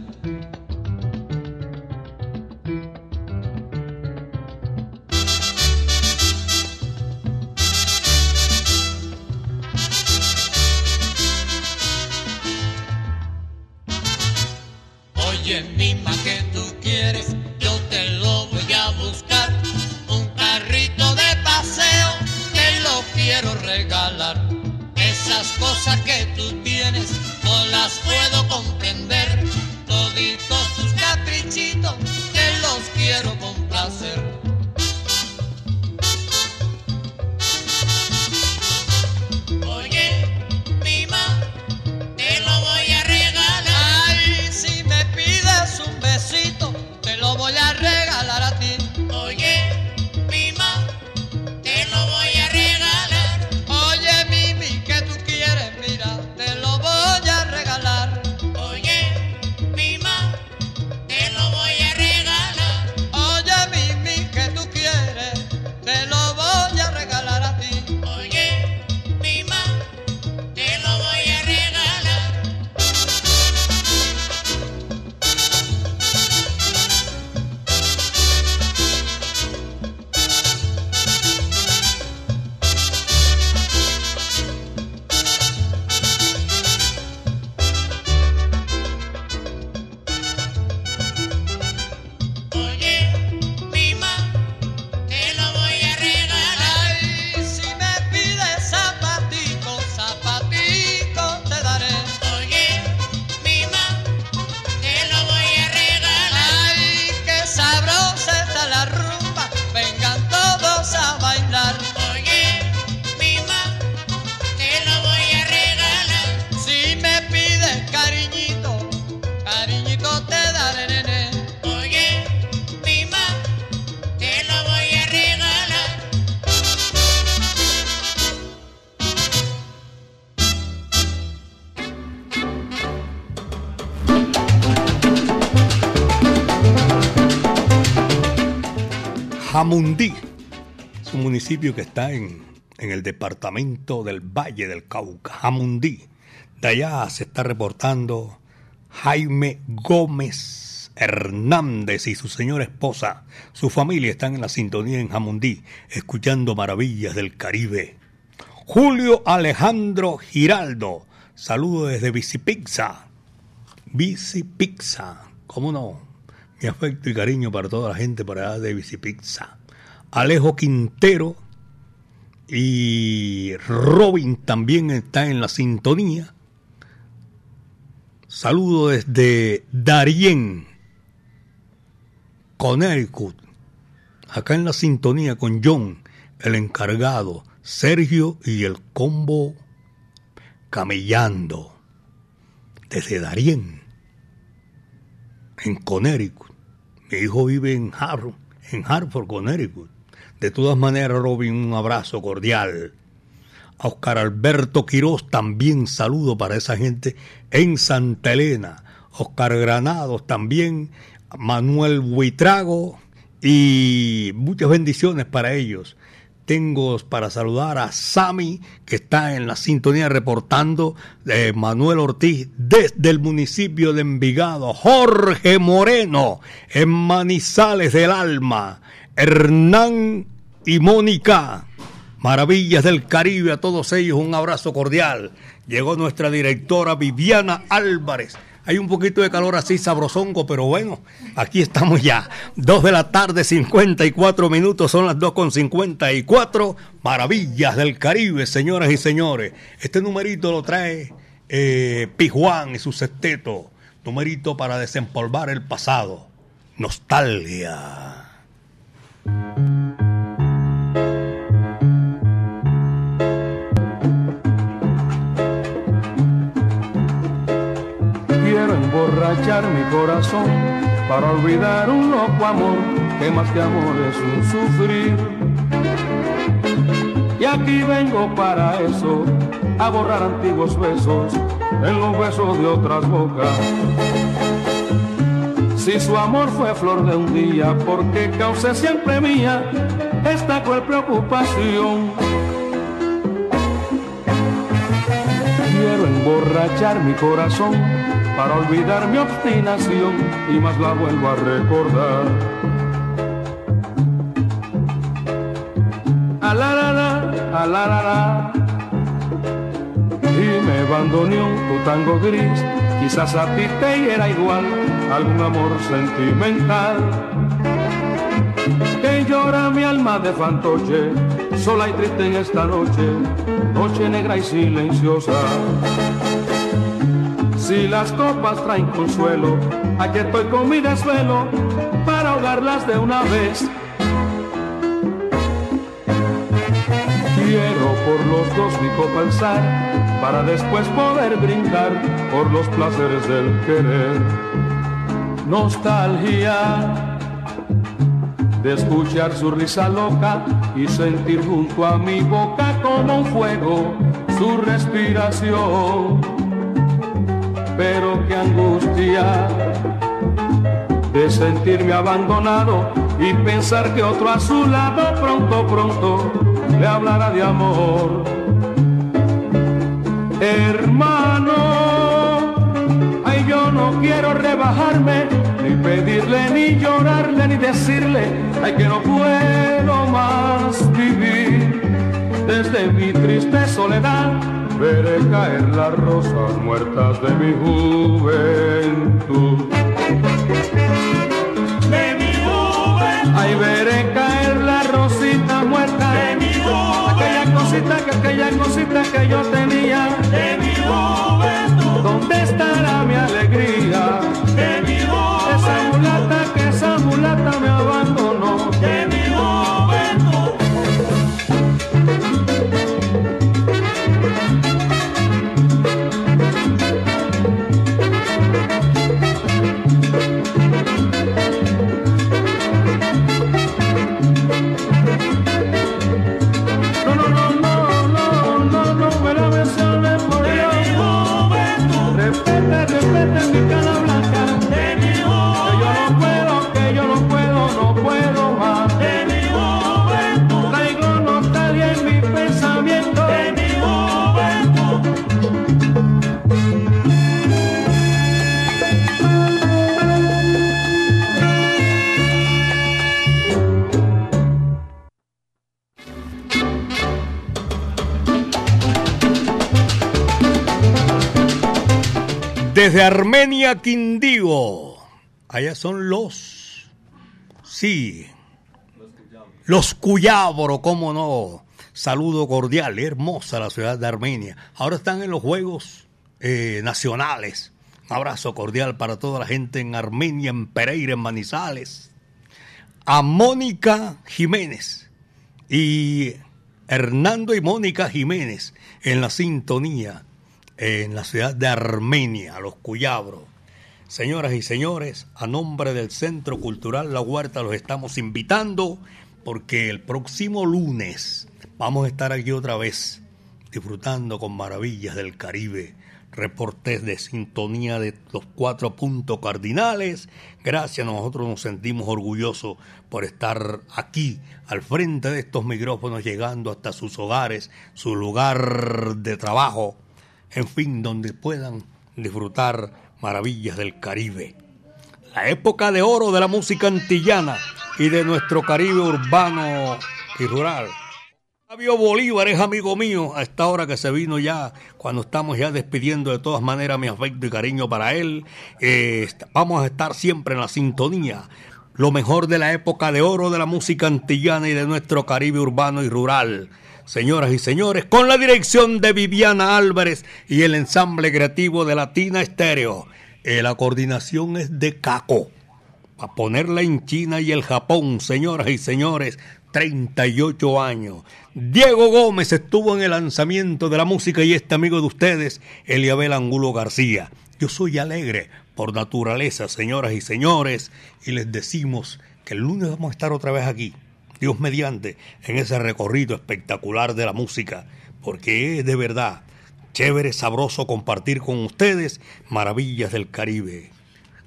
Jamundí. 139.75 140.13
Es 141.01 141.13
un 141.13 141.23
municipio 141.23 141.75
que 141.75 141.81
está 141.81 142.13
en, 142.13 142.45
en 142.77 142.91
el 142.91 143.03
departamento 143.03 144.05
del 144.05 144.21
Valle 144.21 144.69
del 144.69 144.87
Cauca, 144.87 145.33
Jamundí. 145.33 146.05
De 146.61 146.69
allá 146.69 147.09
se 147.09 147.25
está 147.25 147.43
reportando 147.43 148.39
Jaime 148.89 149.59
Gómez 149.67 150.91
Hernández 150.95 152.07
y 152.07 152.15
su 152.15 152.29
señora 152.29 152.63
esposa. 152.63 153.25
Su 153.51 153.69
familia 153.69 154.11
están 154.11 154.35
en 154.35 154.39
la 154.39 154.47
sintonía 154.47 155.01
en 155.01 155.09
Jamundí, 155.09 155.61
escuchando 155.89 156.55
maravillas 156.55 157.13
del 157.13 157.35
Caribe. 157.35 157.97
Julio 158.65 159.23
Alejandro 159.25 160.15
Giraldo. 160.19 161.05
Saludo 161.33 161.87
desde 161.87 162.11
Bicipizza. 162.11 163.07
Bicipizza. 163.87 165.31
¿Cómo 165.47 165.73
no? 165.73 165.99
Mi 166.61 166.69
afecto 166.69 167.09
y 167.09 167.13
cariño 167.13 167.51
para 167.51 167.67
toda 167.67 167.89
la 167.89 167.95
gente 167.95 168.23
para 168.23 168.53
allá 168.53 168.59
de 168.59 168.73
Bicipizza. 168.73 169.54
Alejo 170.15 170.55
Quintero 170.55 171.35
Y 172.47 173.57
Robin 173.57 174.37
también 174.37 174.89
está 174.89 175.27
en 175.27 175.41
la 175.41 175.49
sintonía. 175.49 176.33
Saludo 178.29 178.87
desde 178.89 179.65
Darien, 179.73 180.67
Connecticut. 182.55 183.35
Acá 184.29 184.55
en 184.55 184.63
la 184.63 184.71
sintonía 184.71 185.35
con 185.35 185.61
John, 185.61 186.01
el 186.39 186.55
encargado, 186.55 187.43
Sergio 187.61 188.37
y 188.45 188.63
el 188.63 188.77
combo 188.93 189.53
camellando 190.69 191.77
desde 192.89 193.19
Darien, 193.19 193.81
en 195.57 195.75
Connecticut. 195.75 196.55
Mi 197.11 197.17
hijo 197.17 197.47
vive 197.47 197.73
en 197.73 197.91
Hartford, 197.93 198.35
en 198.71 198.85
Hartford, 198.85 199.27
Connecticut. 199.27 199.94
De 200.39 200.51
todas 200.51 200.77
maneras, 200.77 201.17
Robin, 201.17 201.53
un 201.53 201.73
abrazo 201.73 202.21
cordial. 202.21 202.93
A 203.77 203.87
Oscar 203.87 204.17
Alberto 204.17 204.85
Quiroz 204.85 205.29
también 205.29 205.87
saludo 205.87 206.37
para 206.37 206.55
esa 206.55 206.77
gente 206.77 207.15
en 207.51 207.77
Santa 207.77 208.33
Elena. 208.33 208.83
Oscar 209.17 209.57
Granados 209.57 210.27
también, 210.27 210.91
Manuel 211.37 212.01
Buitrago 212.01 212.99
y 213.41 214.31
muchas 214.35 214.69
bendiciones 214.69 215.25
para 215.25 215.53
ellos. 215.53 215.95
Tengo 216.45 216.97
para 216.99 217.31
saludar 217.31 217.79
a 217.79 217.91
Sami, 217.91 218.61
que 218.85 218.97
está 218.97 219.35
en 219.35 219.47
la 219.47 219.55
sintonía 219.55 220.09
reportando 220.09 220.95
de 221.23 221.53
Manuel 221.53 221.97
Ortiz 221.99 222.49
desde 222.57 223.09
el 223.09 223.19
municipio 223.19 223.93
de 223.93 224.01
Envigado. 224.01 224.73
Jorge 224.73 225.57
Moreno 225.57 226.41
en 226.69 226.89
Manizales 226.89 227.93
del 227.93 228.11
Alma. 228.11 228.81
Hernán 229.15 230.25
y 230.65 230.79
Mónica. 230.79 231.67
Maravillas 232.17 232.83
del 232.83 233.05
Caribe, 233.05 233.51
a 233.51 233.61
todos 233.61 233.93
ellos 233.93 234.17
un 234.17 234.33
abrazo 234.33 234.73
cordial. 234.73 235.31
Llegó 235.67 235.95
nuestra 235.95 236.29
directora 236.29 236.95
Viviana 236.95 237.63
Álvarez. 237.69 238.35
Hay 238.65 238.79
un 238.79 238.87
poquito 238.87 239.21
de 239.21 239.29
calor 239.29 239.55
así 239.55 239.77
sabrosongo, 239.77 240.47
pero 240.47 240.65
bueno, 240.65 240.99
aquí 241.35 241.61
estamos 241.61 242.01
ya. 242.01 242.29
Dos 242.55 242.83
de 242.83 242.91
la 242.91 243.11
tarde, 243.11 243.43
54 243.43 244.49
minutos, 244.49 244.91
son 244.91 245.05
las 245.05 245.19
dos 245.19 245.33
con 245.33 245.51
54. 245.51 246.75
Maravillas 247.03 247.75
del 247.75 247.99
Caribe, 247.99 248.47
señoras 248.47 248.91
y 248.91 248.97
señores. 248.97 249.53
Este 249.79 250.01
numerito 250.01 250.51
lo 250.51 250.63
trae 250.63 251.13
eh, 251.47 252.07
Pijuán 252.17 252.75
y 252.75 252.79
su 252.79 252.91
sexteto. 252.91 253.69
Numerito 254.03 254.57
para 254.57 254.79
desempolvar 254.79 255.49
el 255.51 255.61
pasado. 255.61 256.27
Nostalgia. 256.77 258.24
Quiero 259.25 259.41
emborrachar 268.75 269.63
mi 269.63 269.81
corazón 269.89 270.45
para 271.09 271.31
olvidar 271.31 271.89
un 271.89 272.11
loco 272.11 272.45
amor 272.45 272.77
que 273.19 273.31
más 273.31 273.49
que 273.51 273.61
amor 273.61 273.95
es 274.09 274.17
un 274.17 274.43
sufrir. 274.43 275.17
Y 277.39 277.45
aquí 277.45 277.81
vengo 277.81 278.35
para 278.35 278.79
eso, 278.81 279.25
a 279.79 279.89
borrar 279.89 280.21
antiguos 280.21 280.79
besos 280.79 281.33
en 281.83 281.99
los 281.99 282.15
besos 282.19 282.59
de 282.59 282.67
otras 282.67 283.09
bocas. 283.09 283.59
Si 285.85 285.99
su 285.99 286.17
amor 286.17 286.49
fue 286.49 286.73
flor 286.73 287.05
de 287.05 287.15
un 287.15 287.31
día, 287.31 287.77
porque 287.85 288.31
causé 288.39 288.73
siempre 288.73 289.21
mía 289.21 289.63
esta 290.27 290.63
cruel 290.63 290.81
preocupación. 290.81 292.11
Quiero 295.71 296.07
emborrachar 296.07 297.03
mi 297.03 297.13
corazón 297.13 297.73
para 298.35 298.55
olvidar 298.55 299.07
mi 299.09 299.19
obstinación 299.19 300.15
y 300.51 300.59
más 300.59 300.75
la 300.79 300.93
vuelvo 300.93 301.27
a 301.27 301.35
recordar. 301.35 302.25
Alarara, 306.41 307.31
alarara. 307.53 308.53
Y 310.23 310.65
me 310.65 310.79
abandoné 310.79 311.37
tu 311.37 311.77
tango 311.85 312.19
gris, 312.21 312.65
quizás 313.05 313.35
a 313.35 313.45
ti 313.55 313.67
te 313.79 314.13
era 314.15 314.27
igual 314.27 314.65
algún 315.13 315.39
amor 315.39 315.71
sentimental. 315.87 316.97
Que 319.01 319.23
llora 319.29 319.69
mi 319.69 319.83
alma 319.83 320.17
de 320.17 320.33
fantoche, 320.33 321.11
sola 321.55 321.87
y 321.89 321.93
triste 321.93 322.25
en 322.25 322.35
esta 322.37 322.65
noche, 322.65 323.05
noche 323.75 324.09
negra 324.09 324.37
y 324.37 324.41
silenciosa. 324.41 325.39
Si 327.57 327.87
las 327.87 328.11
copas 328.13 328.63
traen 328.63 328.87
consuelo, 328.87 329.55
aquí 329.99 330.17
estoy 330.17 330.45
con 330.45 330.67
mi 330.67 330.81
desvelo 330.81 331.45
para 332.07 332.31
ahogarlas 332.31 332.87
de 332.87 332.97
una 332.97 333.21
vez. 333.21 333.69
Por 338.05 338.25
los 338.27 338.55
dos 338.55 338.73
mi 338.81 338.89
alzar, 339.19 339.61
para 340.21 340.43
después 340.43 340.87
poder 340.89 341.35
brindar 341.37 341.91
por 342.31 342.51
los 342.51 342.67
placeres 342.69 343.27
del 343.27 343.59
querer. 343.65 344.21
Nostalgia 345.47 346.93
de 348.63 348.73
escuchar 348.73 349.33
su 349.33 349.51
risa 349.51 349.89
loca 349.89 350.45
y 350.75 350.87
sentir 350.87 351.45
junto 351.45 351.85
a 351.85 351.97
mi 351.97 352.21
boca 352.21 352.79
como 352.81 353.19
un 353.19 353.25
fuego 353.25 353.93
su 354.37 354.57
respiración 354.57 356.21
pero 357.77 358.25
qué 358.27 358.35
angustia 358.35 359.47
de 361.13 361.29
sentirme 361.29 361.93
abandonado 361.93 362.89
y 363.19 363.33
pensar 363.33 363.93
que 363.93 364.03
otro 364.03 364.29
a 364.29 364.39
su 364.39 364.65
lado 364.67 365.19
pronto, 365.19 365.67
pronto 365.67 366.44
le 366.79 366.87
hablará 366.87 367.29
de 367.31 367.41
amor. 367.41 368.23
Hermano, 370.39 371.53
ay 373.25 373.45
yo 373.47 373.71
no 373.71 373.99
quiero 374.01 374.33
rebajarme, 374.33 375.25
ni 375.63 375.75
pedirle, 375.75 376.49
ni 376.51 376.79
llorarle, 376.79 377.47
ni 377.47 377.57
decirle, 377.57 378.23
ay 378.63 378.73
que 378.73 378.85
no 378.85 379.01
puedo 379.01 380.05
más 380.07 380.91
vivir 380.93 381.81
desde 382.47 382.91
mi 382.91 383.11
triste 383.11 383.67
soledad 383.67 384.55
veré 384.79 385.17
caer 385.31 385.63
las 385.75 385.93
rosas 385.95 386.57
muertas 386.63 387.21
de 387.21 387.29
mi 387.35 387.53
juventud. 387.63 389.57
De 391.89 392.15
mi 392.19 392.33
juventud. 392.43 393.35
Ahí 393.35 393.55
veré 393.55 394.13
de 395.95 396.35
mi. 396.37 396.45
Aquella 397.09 397.53
cosita 397.53 397.97
que 398.05 398.11
aquella 398.17 398.49
cosita 398.57 399.03
que 399.03 399.27
yo 399.27 399.41
tenía 399.43 400.09
de 400.31 400.57
mi 400.57 400.73
juventud. 400.75 402.01
¿Dónde 402.03 402.43
estará 402.43 403.03
mi 403.03 403.15
alegría? 403.15 404.24
Desde 462.75 463.03
Armenia, 463.03 463.81
Quindío. 463.81 464.95
Allá 465.47 465.75
son 465.75 466.09
los. 466.09 466.91
Sí. 467.63 468.27
Los 469.63 469.93
Cuyabro, 469.93 470.81
cómo 470.81 471.13
no. 471.13 471.63
saludo 471.93 472.49
cordial, 472.49 472.99
hermosa 472.99 473.61
la 473.61 473.69
ciudad 473.69 473.97
de 473.97 474.07
Armenia. 474.07 474.57
Ahora 474.75 474.97
están 474.97 475.23
en 475.23 475.31
los 475.31 475.41
Juegos 475.41 476.07
eh, 476.41 476.81
Nacionales. 476.83 477.71
Un 478.09 478.17
abrazo 478.17 478.53
cordial 478.53 478.97
para 478.97 479.19
toda 479.19 479.39
la 479.39 479.45
gente 479.45 479.79
en 479.79 479.95
Armenia, 479.95 480.49
en 480.49 480.67
Pereira, 480.67 481.13
en 481.13 481.19
Manizales. 481.19 482.11
A 483.05 483.21
Mónica 483.21 484.17
Jiménez 484.25 485.09
y 485.69 486.33
Hernando 486.89 487.55
y 487.55 487.61
Mónica 487.61 488.09
Jiménez 488.09 488.73
en 489.01 489.21
la 489.21 489.29
sintonía 489.29 490.24
en 490.77 491.15
la 491.15 491.23
ciudad 491.23 491.55
de 491.55 491.67
Armenia, 491.67 492.59
los 492.59 492.75
Cuyabros. 492.75 493.43
Señoras 494.07 494.53
y 494.53 494.61
señores, 494.61 495.27
a 495.35 495.47
nombre 495.47 495.93
del 495.93 496.11
Centro 496.11 496.59
Cultural 496.59 497.13
La 497.13 497.21
Huerta 497.21 497.63
los 497.63 497.73
estamos 497.73 498.17
invitando 498.17 498.99
porque 499.43 499.89
el 499.89 500.01
próximo 500.01 500.65
lunes 500.65 501.47
vamos 501.77 502.05
a 502.05 502.07
estar 502.09 502.31
aquí 502.31 502.51
otra 502.51 502.77
vez 502.77 503.21
disfrutando 503.71 504.37
con 504.37 504.55
maravillas 504.55 505.15
del 505.15 505.37
Caribe, 505.37 505.95
reportes 506.31 507.03
de 507.03 507.17
sintonía 507.17 507.99
de 507.99 508.13
los 508.31 508.45
cuatro 508.55 508.95
puntos 508.95 509.39
cardinales. 509.39 510.29
Gracias, 510.63 511.05
nosotros 511.05 511.47
nos 511.47 511.61
sentimos 511.61 512.07
orgullosos 512.07 512.77
por 513.09 513.23
estar 513.23 513.81
aquí 513.95 514.39
al 514.67 514.81
frente 514.81 515.29
de 515.29 515.39
estos 515.39 515.65
micrófonos, 515.65 516.23
llegando 516.23 516.69
hasta 516.69 516.91
sus 516.91 517.17
hogares, 517.17 517.71
su 517.93 518.15
lugar 518.15 519.15
de 519.17 519.37
trabajo, 519.37 519.95
en 520.55 520.67
fin, 520.67 521.03
donde 521.03 521.33
puedan 521.33 521.83
disfrutar 522.15 522.91
maravillas 523.21 523.77
del 523.77 523.99
Caribe. 523.99 524.55
La 525.35 525.49
época 525.49 525.91
de 525.91 526.01
oro 526.01 526.31
de 526.31 526.39
la 526.39 526.47
música 526.47 526.87
antillana 526.87 527.57
y 527.99 528.09
de 528.09 528.23
nuestro 528.23 528.61
Caribe 528.61 529.01
urbano 529.01 529.97
y 530.39 530.47
rural. 530.47 530.87
Fabio 531.67 531.97
Bolívar 531.97 532.47
es 532.47 532.59
amigo 532.59 532.95
mío 532.95 533.35
a 533.35 533.41
esta 533.41 533.67
hora 533.67 533.85
que 533.85 533.97
se 533.97 534.09
vino 534.11 534.39
ya, 534.39 534.71
cuando 534.97 535.23
estamos 535.23 535.57
ya 535.57 535.71
despidiendo 535.71 536.31
de 536.31 536.39
todas 536.39 536.61
maneras 536.61 536.97
mi 536.97 537.07
afecto 537.07 537.47
y 537.47 537.49
cariño 537.49 537.89
para 537.89 538.13
él. 538.13 538.45
Eh, 538.79 539.27
vamos 539.51 539.83
a 539.83 539.87
estar 539.87 540.13
siempre 540.13 540.55
en 540.55 540.61
la 540.61 540.69
sintonía. 540.69 541.49
Lo 541.95 542.11
mejor 542.11 542.47
de 542.47 542.59
la 542.59 542.71
época 542.71 543.11
de 543.11 543.21
oro 543.21 543.49
de 543.49 543.59
la 543.59 543.65
música 543.65 544.07
antillana 544.07 544.69
y 544.69 544.73
de 544.73 544.85
nuestro 544.85 545.25
Caribe 545.25 545.59
urbano 545.59 546.03
y 546.03 546.09
rural 546.09 546.69
señoras 547.05 547.53
y 547.53 547.59
señores, 547.59 548.05
con 548.05 548.27
la 548.27 548.37
dirección 548.37 548.99
de 548.99 549.13
Viviana 549.13 549.77
Álvarez 549.77 550.25
y 550.49 550.63
el 550.63 550.75
ensamble 550.75 551.31
creativo 551.31 551.85
de 551.85 551.95
Latina 551.95 552.41
Estéreo. 552.41 553.07
Eh, 553.43 553.61
la 553.61 553.75
coordinación 553.75 554.57
es 554.57 554.79
de 554.79 554.99
Caco. 554.99 555.51
A 556.17 556.33
ponerla 556.33 556.81
en 556.81 557.05
China 557.05 557.41
y 557.41 557.51
el 557.51 557.61
Japón, 557.61 558.19
señoras 558.21 558.69
y 558.69 558.77
señores, 558.77 559.37
38 559.71 560.81
años. 560.81 561.23
Diego 561.53 562.07
Gómez 562.07 562.51
estuvo 562.53 562.95
en 562.95 563.03
el 563.03 563.11
lanzamiento 563.11 563.89
de 563.89 563.97
la 563.97 564.05
música 564.05 564.43
y 564.43 564.53
este 564.53 564.75
amigo 564.75 564.99
de 565.01 565.07
ustedes, 565.07 565.61
Eliabel 565.85 566.33
Angulo 566.33 566.73
García. 566.73 567.29
Yo 567.59 567.69
soy 567.69 567.97
alegre 567.97 568.49
por 568.75 568.93
naturaleza, 568.93 569.67
señoras 569.67 570.13
y 570.13 570.21
señores, 570.21 570.91
y 571.25 571.33
les 571.33 571.51
decimos 571.51 572.19
que 572.45 572.53
el 572.53 572.61
lunes 572.61 572.89
vamos 572.89 573.09
a 573.09 573.11
estar 573.11 573.31
otra 573.31 573.51
vez 573.51 573.65
aquí 573.65 573.93
Dios 574.45 574.59
mediante, 574.59 575.17
en 575.41 575.57
ese 575.57 575.79
recorrido 575.79 576.35
espectacular 576.35 577.15
de 577.15 577.25
la 577.25 577.33
música, 577.33 577.87
porque 578.21 578.77
es 578.77 578.85
de 578.85 578.95
verdad 578.95 579.41
chévere, 579.91 580.33
sabroso 580.33 580.85
compartir 580.85 581.41
con 581.41 581.65
ustedes 581.65 582.21
maravillas 582.47 583.11
del 583.11 583.31
Caribe. 583.31 583.89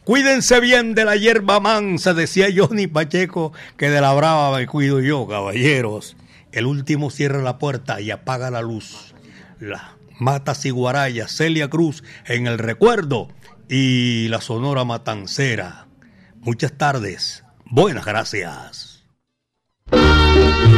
Cuídense 0.05 0.61
bien 0.61 0.95
de 0.95 1.05
la 1.05 1.17
hierba 1.17 1.59
mansa, 1.59 2.15
decía 2.15 2.47
Johnny 2.55 2.87
Pacheco, 2.87 3.53
que 3.77 3.91
de 3.91 4.01
la 4.01 4.15
brava 4.15 4.57
me 4.57 4.69
cuido 4.69 5.01
yo, 5.01 5.27
caballeros. 5.27 6.17
El 6.53 6.67
último 6.67 7.11
cierra 7.11 7.43
la 7.43 7.59
puerta 7.59 8.01
y 8.01 8.13
apaga 8.13 8.53
la 8.53 8.63
luz. 8.63 9.17
La 9.59 9.97
Mata 10.21 10.55
Ciguaraya, 10.55 11.27
Celia 11.27 11.69
Cruz 11.69 12.05
en 12.25 12.47
el 12.47 12.59
recuerdo 12.59 13.27
y 13.69 14.29
la 14.29 14.41
Sonora 14.41 14.85
Matancera. 14.85 15.89
Muchas 16.37 16.79
tardes. 16.79 17.43
Buenas 17.65 18.07
gracias. 18.07 18.88
En 20.37 20.78